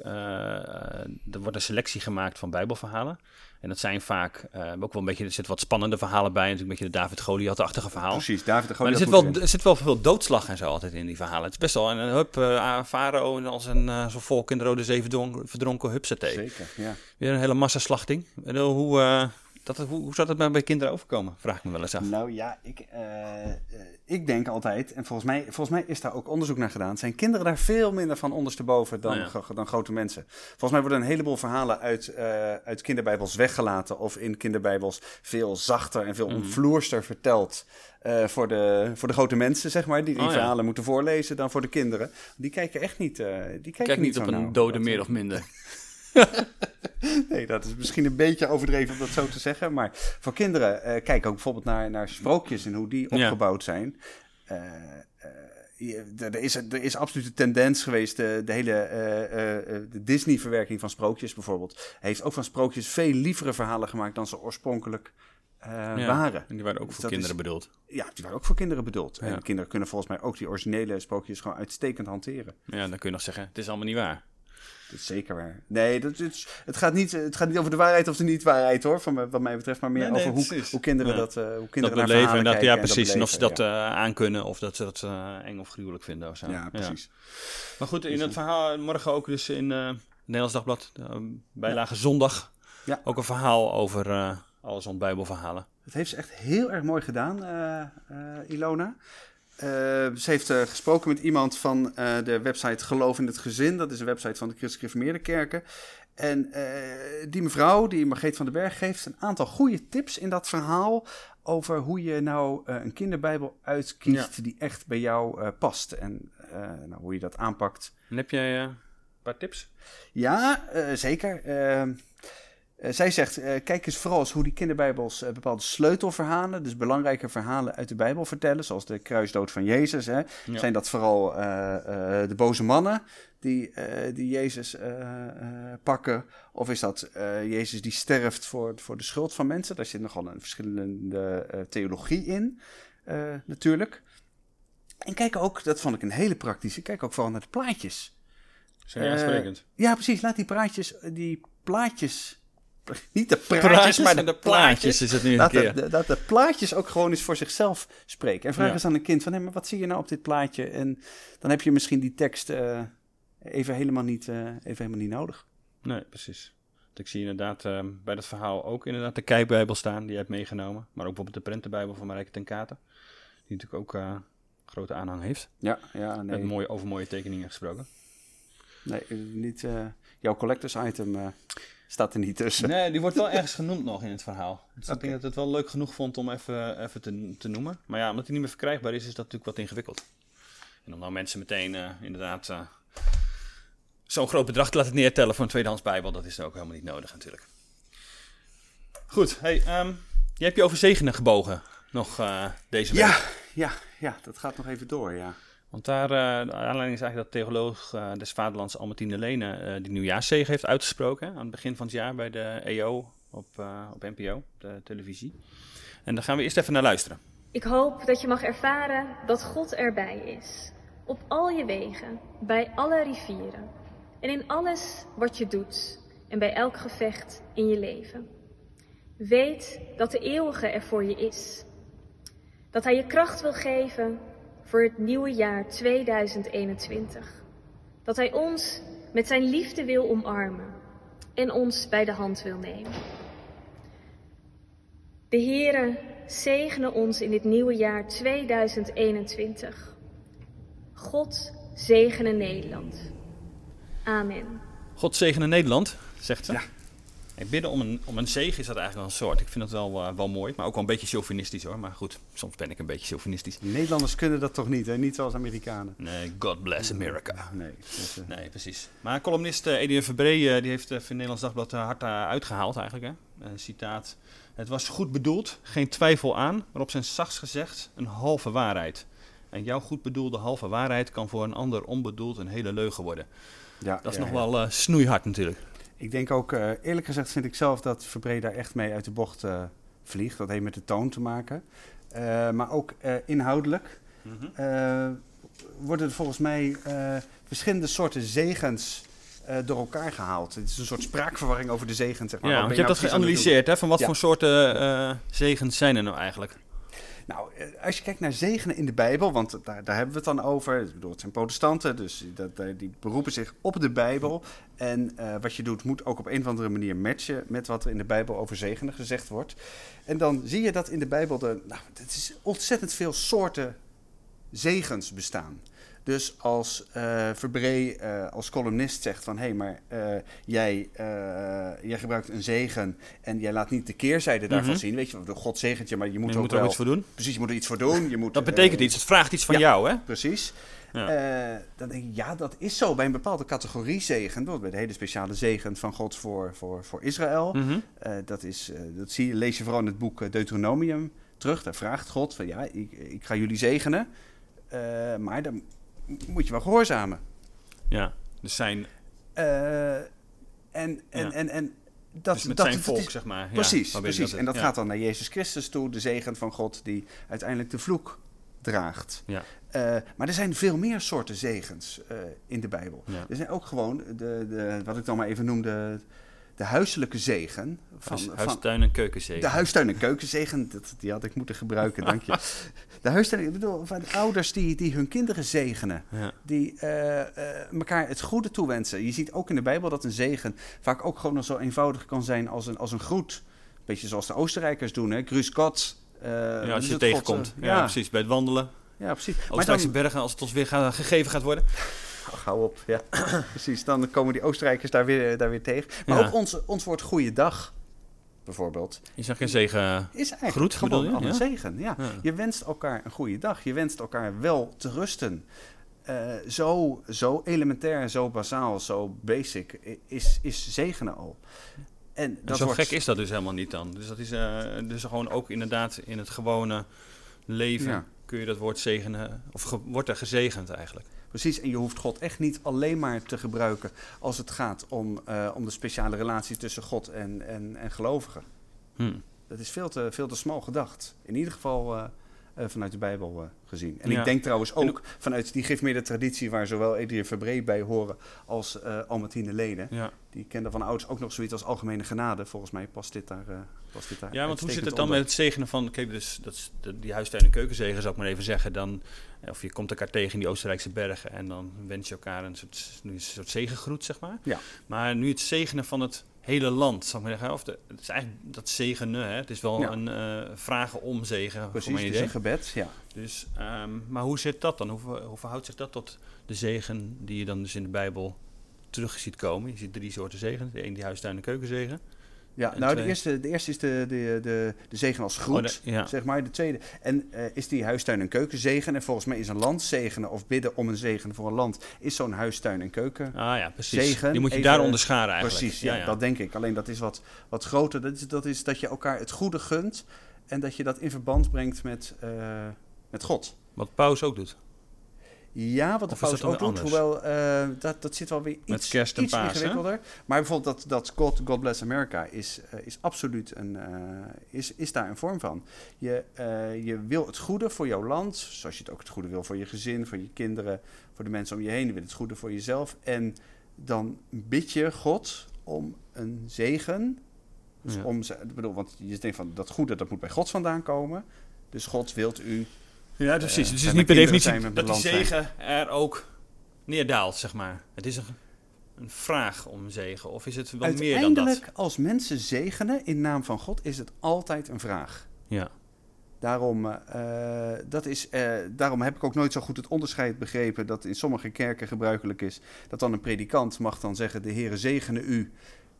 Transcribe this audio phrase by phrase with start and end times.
[1.32, 3.18] er wordt een selectie gemaakt van bijbelverhalen.
[3.64, 6.42] En dat zijn vaak eh, ook wel een beetje, er zitten wat spannende verhalen bij.
[6.42, 8.12] Natuurlijk een beetje de David Goliath-achtige verhaal.
[8.12, 10.64] Precies, David de Maar er Goliath zit, wel, er zit wel veel doodslag en zo
[10.64, 11.42] altijd in die verhalen.
[11.42, 14.50] Het is best wel een, een hup, eh Farao en als een eh, zo'n volk
[14.50, 16.34] in de Rode Zee verdronken, verdronken hupsatee.
[16.34, 16.94] Zeker, ja.
[17.16, 18.26] Weer een hele massaslachting.
[18.44, 19.30] En, hoe,
[19.64, 21.34] dat, hoe, hoe zou dat bij- bij kinderen overkomen?
[21.38, 22.02] Vraag ik me wel eens af.
[22.02, 23.56] Nou ja, ik, eh, eh,
[24.04, 27.14] ik denk altijd, en volgens mij, volgens mij is daar ook onderzoek naar gedaan, zijn
[27.14, 29.54] kinderen daar veel minder van ondersteboven dan, Oh ja.
[29.54, 30.24] dan grote mensen.
[30.28, 35.56] Volgens mij worden een heleboel verhalen uit, eh, uit kinderbijbels weggelaten of in kinderbijbels veel
[35.56, 36.36] zachter en veel Mhm.
[36.36, 37.66] omvloerster verteld.
[38.04, 40.34] eh, voor, de, voor de grote mensen, zeg maar, die die Oh ja.
[40.34, 42.10] verhalen moeten voorlezen dan voor de kinderen.
[42.36, 43.18] Die kijken echt niet.
[43.18, 45.42] eh, die kijken Kijk niet op een dode meer of minder.
[47.28, 49.72] Nee, dat is misschien een beetje overdreven om dat zo te zeggen.
[49.72, 54.00] Maar voor kinderen, eh kijk ook bijvoorbeeld naar, naar sprookjes en hoe die opgebouwd zijn.
[54.44, 54.56] Eh,
[55.76, 58.88] eh, er, is, er is absoluut een tendens geweest, de, de hele
[59.90, 64.40] de Disney-verwerking van sprookjes bijvoorbeeld, heeft ook van sprookjes veel lievere verhalen gemaakt dan ze
[64.40, 65.12] oorspronkelijk
[65.60, 66.44] Ja, waren.
[66.48, 67.70] En die waren ook Dus voor kinderen is- bedoeld.
[67.86, 69.18] Ja, die waren ook voor kinderen bedoeld.
[69.20, 69.26] Ja.
[69.26, 72.54] En kinderen kunnen volgens mij ook die originele sprookjes gewoon uitstekend hanteren.
[72.64, 74.24] Ja, dan kun je nog zeggen, het is allemaal niet waar.
[74.94, 75.60] Dat is zeker waar.
[75.66, 78.82] Nee, dat is, het, gaat niet, het gaat niet over de waarheid of de niet-waarheid
[78.82, 80.70] hoor, van, wat mij betreft, maar meer Nee, nee, over hoe, precies.
[80.70, 81.18] hoe kinderen Ja.
[81.18, 83.14] dat, eh, hoe Dat kinderen naar beleven en dat, ja, en dat precies.
[83.14, 86.28] en of ze dat eh aankunnen of dat ze dat eh, eng of gruwelijk vinden
[86.30, 86.50] of zo.
[86.50, 86.68] ja.
[86.72, 87.10] precies.
[87.78, 89.90] Maar goed, in het verhaal morgen ook dus in eh
[90.24, 91.16] Nederlands Dagblad, eh,
[91.52, 92.52] bijlage zondag,
[92.84, 93.00] Ja.
[93.04, 95.66] ook een verhaal over eh alles rond bijbelverhalen.
[95.84, 98.96] Dat heeft ze echt heel erg mooi gedaan, eh, eh, Ilona.
[99.56, 99.68] Eh,
[100.14, 103.76] ze heeft eh, gesproken met iemand van eh, de website Geloof in het Gezin.
[103.76, 105.62] Dat is een website van de Christelijke Gereformeerde Kerken.
[106.14, 106.52] En
[107.28, 111.06] die mevrouw, die Margreet van den Berg, geeft een aantal goede tips in dat verhaal
[111.42, 115.92] over hoe je nou een kinderbijbel uitkiest die echt bij jou past.
[115.92, 116.32] En
[116.86, 117.94] nou, hoe je dat aanpakt.
[118.10, 118.76] En heb jij een
[119.22, 119.72] paar tips?
[120.12, 121.42] Ja, zeker.
[122.76, 126.76] Eh, zij zegt, eh, kijk eens vooral eens hoe die kinderbijbels eh, bepaalde sleutelverhalen, dus
[126.76, 130.06] belangrijke verhalen uit de Bijbel vertellen, zoals de kruisdood van Jezus.
[130.06, 130.18] Hè.
[130.44, 130.58] Ja.
[130.58, 131.32] Zijn dat vooral
[132.28, 133.02] de boze mannen
[133.40, 133.74] die,
[134.14, 134.76] die Jezus
[135.82, 136.24] pakken?
[136.52, 137.10] Of is dat
[137.44, 139.76] Jezus die sterft voor, voor de schuld van mensen?
[139.76, 142.60] Daar zit nogal een verschillende theologie in,
[143.44, 144.02] natuurlijk.
[144.98, 148.18] En kijk ook, dat vond ik een hele praktische, kijk ook vooral naar de plaatjes.
[148.86, 149.64] Zijn Eh, aansprekend?
[149.74, 150.20] Ja, precies.
[150.20, 152.43] Laat die praatjes, die plaatjes,
[153.12, 155.02] niet de praatjes, maar de, plaatjes.
[155.02, 155.74] is het nu een Laat keer.
[155.74, 158.48] de, dat de plaatjes ook gewoon eens voor zichzelf spreken.
[158.48, 158.72] En vraag Ja.
[158.72, 160.64] eens aan een kind van, hé, maar wat zie je nou op dit plaatje?
[160.68, 160.98] En
[161.38, 162.82] dan heb je misschien die tekst eh,
[163.42, 165.46] even, helemaal niet, eh, even helemaal niet nodig.
[165.82, 166.54] Nee, precies.
[166.84, 170.16] Want Ik zie inderdaad eh, bij dat verhaal ook inderdaad de kijkbijbel staan die je
[170.16, 170.86] hebt meegenomen.
[170.92, 172.78] Maar ook bijvoorbeeld de prentenbijbel van Marijke ten Katen.
[173.46, 174.02] Die natuurlijk ook
[174.66, 175.48] grote aanhang heeft.
[175.58, 177.86] Ja, ja Met nee, mooie, over mooie tekeningen gesproken.
[178.82, 179.66] nee niet,
[180.20, 181.34] jouw collectors item
[181.86, 182.68] staat er niet tussen.
[182.68, 184.68] Nee, die wordt wel ergens genoemd nog in het verhaal.
[184.74, 187.78] Dus ik denk dat het wel leuk genoeg vond om even, even te, te noemen.
[187.86, 190.04] Maar ja, omdat hij niet meer verkrijgbaar is, is dat natuurlijk wat ingewikkeld.
[190.84, 192.60] En om nou mensen meteen eh, inderdaad eh,
[194.06, 196.84] zo'n groot bedrag te laten neertellen voor een tweedehands bijbel, dat is ook helemaal niet
[196.84, 197.46] nodig natuurlijk.
[199.06, 199.92] Goed, hey, ehm,
[200.36, 203.02] je hebt je over zegenen gebogen nog eh, deze week.
[203.02, 203.20] Ja,
[203.54, 205.34] ja, ja, dat gaat nog even door, ja.
[205.74, 209.82] Want daar, uh, de aanleiding is eigenlijk dat theoloog uh, des Vaderlands Albertine Lene uh,
[209.82, 211.28] die nieuwjaarszegen heeft uitgesproken.
[211.28, 213.46] Aan het begin van het jaar bij de EO op,
[213.92, 215.34] op NPO, de televisie.
[216.04, 217.18] En daar gaan we eerst even naar luisteren.
[217.50, 220.72] Ik hoop dat je mag ervaren dat God erbij is.
[221.04, 223.70] Op al je wegen, bij alle rivieren.
[224.20, 228.28] En in alles wat je doet en bij elk gevecht in je leven.
[229.16, 231.64] Weet dat de eeuwige er voor je is.
[232.70, 234.18] Dat hij je kracht wil geven
[234.64, 237.42] voor het nieuwe jaar 2021.
[238.02, 238.80] Dat hij ons
[239.12, 240.74] met zijn liefde wil omarmen
[241.34, 242.90] en ons bij de hand wil nemen.
[245.28, 249.96] De Heere zegene ons in dit nieuwe jaar 2021.
[250.92, 253.12] God zegene Nederland.
[254.04, 254.60] Amen.
[254.94, 256.52] God zegene Nederland, zegt ze.
[256.52, 256.60] Ja.
[257.36, 259.40] Ik bidden om een, om een zegen is dat eigenlijk wel een soort.
[259.40, 261.78] Ik vind dat wel, uh, wel mooi, maar ook wel een beetje chauvinistisch hoor.
[261.78, 263.58] Maar goed, soms ben ik een beetje chauvinistisch.
[263.60, 264.98] Nederlanders kunnen dat toch niet, hè?
[264.98, 265.94] Niet zoals Amerikanen.
[265.96, 267.50] Nee, God bless America.
[267.52, 267.72] Nee,
[268.18, 268.36] uh...
[268.36, 268.88] nee precies.
[269.00, 273.14] Maar columnist uh, Edwin Verbree, die heeft uh, voor Nederlands Dagblad hard uitgehaald eigenlijk.
[273.38, 273.48] Hè?
[273.54, 274.16] citaat.
[274.54, 279.06] Het was goed bedoeld, geen twijfel aan, maar op zijn zachts gezegd een halve waarheid.
[279.50, 283.26] En jouw goed bedoelde halve waarheid kan voor een ander onbedoeld een hele leugen worden.
[283.78, 284.50] Ja, dat is ja, nog ja.
[284.50, 285.58] wel snoeihard natuurlijk.
[285.96, 289.04] Ik denk ook, uh, eerlijk gezegd vind ik zelf dat Verbree daar echt mee uit
[289.04, 289.62] de bocht uh,
[290.02, 290.38] vliegt.
[290.38, 291.62] Dat heeft met de toon te maken.
[292.16, 295.20] Uh, maar ook inhoudelijk mm -hmm.
[295.80, 296.76] worden er volgens mij
[297.46, 299.04] verschillende soorten zegens
[299.64, 300.54] door elkaar gehaald.
[300.54, 302.30] Het is een soort spraakverwarring over de zegens.
[302.30, 302.50] Zeg maar.
[302.50, 303.76] Ja, want je, je hebt nou dat geanalyseerd, hè?
[303.76, 304.06] Van wat ja.
[304.06, 306.56] voor soorten zegens zijn er nou eigenlijk?
[307.26, 307.50] Nou,
[307.82, 310.42] als je kijkt naar zegenen in de Bijbel, want daar, daar hebben we het dan
[310.42, 310.80] over.
[310.80, 314.42] Ik bedoel, het zijn protestanten, dus dat, die beroepen zich op de Bijbel.
[314.76, 317.84] En uh, wat je doet, moet ook op een of andere manier matchen met wat
[317.84, 319.54] er in de Bijbel over zegenen gezegd wordt.
[320.04, 321.80] En dan zie je dat in de Bijbel er nou,
[322.42, 323.76] ontzettend veel soorten
[324.50, 325.60] zegens bestaan.
[326.04, 329.38] Dus als uh, Verbree uh, als columnist zegt van...
[329.38, 330.88] hé, hey, maar uh, jij,
[331.82, 334.80] jij gebruikt een zegen en jij laat niet de keerzijde daarvan mm -hmm.
[334.80, 334.94] zien.
[334.94, 336.60] Weet je, God zegent je, maar je moet je ook moet wel...
[336.60, 337.04] er iets voor doen.
[337.14, 338.10] Precies, je moet er iets voor doen.
[338.10, 339.98] Je moet, dat betekent iets, het vraagt iets van ja, jou, hè?
[339.98, 340.52] Precies.
[340.92, 341.62] Ja.
[341.76, 344.44] dan denk ik, ja, dat is zo bij een bepaalde categorie zegen.
[344.44, 347.52] Bijvoorbeeld bij de hele speciale zegen van God voor, voor, voor Israël.
[347.52, 347.82] Mm -hmm.
[348.24, 351.62] dat, is, dat zie je, lees je vooral in het boek Deuteronomium terug.
[351.62, 354.08] Daar vraagt God van, ja, ik, ik ga jullie zegenen.
[355.18, 355.62] maar dan
[356.26, 357.20] moet je wel gehoorzamen.
[357.88, 358.86] Ja, dus zijn...
[359.38, 360.10] Uh, en,
[360.70, 361.30] en, ja.
[361.30, 361.74] en, en
[362.12, 363.48] dat, dus met dat, zijn dat volk, is, zeg maar.
[363.52, 364.30] Precies, ja, precies.
[364.30, 364.60] Dat en dat ja.
[364.60, 368.18] gaat dan naar Jezus Christus toe, de zegen van God die uiteindelijk de vloek
[368.60, 369.22] draagt.
[369.26, 369.42] Ja.
[369.76, 373.04] Uh, maar er zijn veel meer soorten zegens uh, in de Bijbel.
[373.06, 373.26] Ja.
[373.28, 376.00] Er zijn ook gewoon, de, de, wat ik dan maar even noemde,
[376.56, 377.78] de huiselijke zegen.
[377.98, 379.40] Van, huistuin- en keukenzegen.
[379.40, 382.38] De huistuin- en keukenzegen, dat, die had ik moeten gebruiken, dank je.
[383.02, 386.04] De huistuin, ik bedoel, van ouders die, die hun kinderen zegenen.
[386.08, 386.32] Ja.
[386.42, 389.04] Die uh, uh, elkaar het goede toewensen.
[389.04, 392.04] Je ziet ook in de Bijbel dat een zegen vaak ook gewoon nog zo eenvoudig
[392.04, 393.42] kan zijn als een, als een groet.
[393.84, 395.22] Beetje zoals de Oostenrijkers doen, hè.
[395.22, 396.02] Grüß Gott.
[396.22, 397.46] Uh, ja, als je het tegenkomt.
[397.46, 397.74] God, ja.
[397.74, 398.10] ja, precies.
[398.10, 398.68] Bij het wandelen.
[398.96, 399.36] Ja, precies.
[399.48, 400.02] Oostenrijkse dan...
[400.02, 401.64] bergen, als het ons weer gegeven gaat worden.
[402.34, 403.00] Gauw op, ja.
[403.50, 403.84] precies.
[403.84, 405.90] Dan komen die Oostenrijkers daar weer, daar weer tegen.
[406.06, 406.26] Maar ja.
[406.26, 407.74] ook ons, ons woord goeiedag,
[408.44, 409.00] bijvoorbeeld.
[409.14, 411.10] Is dat geen zegen is eigenlijk groet, gewoon je?
[411.10, 411.78] al een zegen.
[411.78, 411.94] Ja.
[411.98, 412.10] ja.
[412.22, 413.64] Je wenst elkaar een goede dag.
[413.64, 415.44] Je wenst elkaar wel te rusten.
[416.08, 421.36] Uh, zo, zo elementair, zo basaal, zo basic is, is zegenen al.
[422.12, 422.80] En, dat en zo wordt...
[422.80, 423.90] gek is dat dus helemaal niet dan.
[423.90, 426.84] Dus dat is uh, dus gewoon ook inderdaad in het gewone
[427.44, 431.06] leven kun je dat woord zegenen, of wordt er gezegend eigenlijk.
[431.34, 435.20] Precies, en je hoeft God echt niet alleen maar te gebruiken als het gaat om,
[435.28, 438.42] uh, om de speciale relatie tussen God en, en, en gelovigen.
[438.96, 439.22] Hmm.
[439.46, 441.14] Dat is veel te, veel te smal gedacht.
[441.22, 442.10] In ieder geval
[442.56, 444.00] uh, uh, vanuit de Bijbel gezien.
[444.00, 444.18] En ja.
[444.18, 448.82] ik denk trouwens ook vanuit die gifmeerde traditie waar zowel Adriaan Verbree bij horen als
[448.82, 449.86] Albertine Lene.
[449.90, 450.10] Ja.
[450.30, 452.46] Die kenden van ouders ook nog zoiets als algemene genade.
[452.46, 453.44] Volgens mij past dit daar.
[453.92, 455.16] past dit daar ja, want hoe zit het dan onder.
[455.16, 455.90] met het zegenen van.
[455.90, 458.72] Kijk, dus dat is de, die huistuin- en keukenzegen, zou ik maar even zeggen.
[458.72, 459.02] Dan
[459.48, 462.56] of je komt elkaar tegen in die Oostenrijkse bergen en dan wens je elkaar een
[462.56, 464.38] soort, een soort zegengroet, zeg maar.
[464.42, 464.58] Ja.
[464.86, 467.52] Maar nu het zegenen van het hele land, zal ik maar zeggen.
[467.54, 469.34] Of de, het is eigenlijk dat zegenen, hè?
[469.34, 469.92] het is wel Ja.
[469.92, 471.70] een uh, vragen om zegen.
[471.70, 472.70] Precies, voor mijn het is een gebed.
[472.74, 472.88] Ja.
[473.14, 474.88] Dus, ehm, maar hoe zit dat dan?
[474.90, 478.36] Hoe verhoudt zich dat tot de zegen die je dan dus in de Bijbel
[478.90, 479.70] terug ziet komen?
[479.70, 480.70] Je ziet drie soorten zegen.
[480.72, 482.00] De een die huistuin- en keukenzegen.
[482.56, 485.56] Ja, En nou, de eerste, de eerste is de, de, de, de zegen als groet,
[485.56, 486.06] Oh, de- ja.
[486.06, 486.44] zeg maar.
[486.44, 488.94] De tweede en, eh, is die huistuin- en keukenzegen.
[488.94, 491.78] En volgens mij is een land zegenen of bidden om een zegen voor een land...
[491.98, 493.26] is zo'n huistuin- en keuken.
[493.26, 494.04] Ah ja, precies.
[494.04, 495.58] Zegen, die moet je even- daar onderscharen eigenlijk.
[495.58, 496.54] Precies, ja, dat denk ik.
[496.54, 498.00] Alleen dat is wat, wat groter.
[498.00, 500.04] Dat is, dat is dat je elkaar het goede gunt...
[500.46, 502.28] en dat je dat in verband brengt met, eh,
[503.10, 503.56] met God.
[503.74, 504.56] Wat Paus ook doet.
[505.56, 509.16] Ja, wat de dat ook doet, hoewel eh, dat, dat zit wel weer iets, kerst
[509.16, 509.42] en iets hè?
[509.44, 510.00] ingewikkelder.
[510.24, 513.88] Maar bijvoorbeeld dat, dat God, God Bless America is, eh, is absoluut een, eh,
[514.48, 515.64] is, is daar een vorm van.
[515.98, 516.24] Je,
[516.84, 519.56] je wil het goede voor jouw land, zoals je het ook het goede wil voor
[519.56, 520.80] je gezin, voor je kinderen,
[521.12, 521.86] voor de mensen om je heen.
[521.86, 522.96] Je wil het goede voor jezelf.
[523.02, 523.36] En
[523.74, 527.18] dan bid je God om een zegen.
[527.82, 528.02] Dus Ja.
[528.04, 528.22] om,
[528.54, 531.24] bedoel, want je denkt van dat goede, dat moet bij God vandaan komen.
[531.70, 532.66] Dus God wilt u
[533.16, 533.56] Ja, precies.
[533.56, 536.26] Eh, het is zijn niet per definitie dat die zegen er ook
[536.84, 537.82] neerdaalt, zeg maar.
[537.94, 538.24] Het is een,
[538.98, 540.30] een vraag om zegen.
[540.30, 541.74] Of is het wel meer dan Uiteindelijk, dat?
[541.74, 545.28] als mensen zegenen in naam van God, is het altijd een vraag.
[545.46, 545.70] Ja.
[546.38, 550.86] Daarom, eh, dat is, eh, daarom heb ik ook nooit zo goed het onderscheid begrepen
[550.86, 552.60] dat in sommige kerken gebruikelijk is.
[552.88, 555.52] Dat dan een predikant mag dan zeggen, de Heere zegene u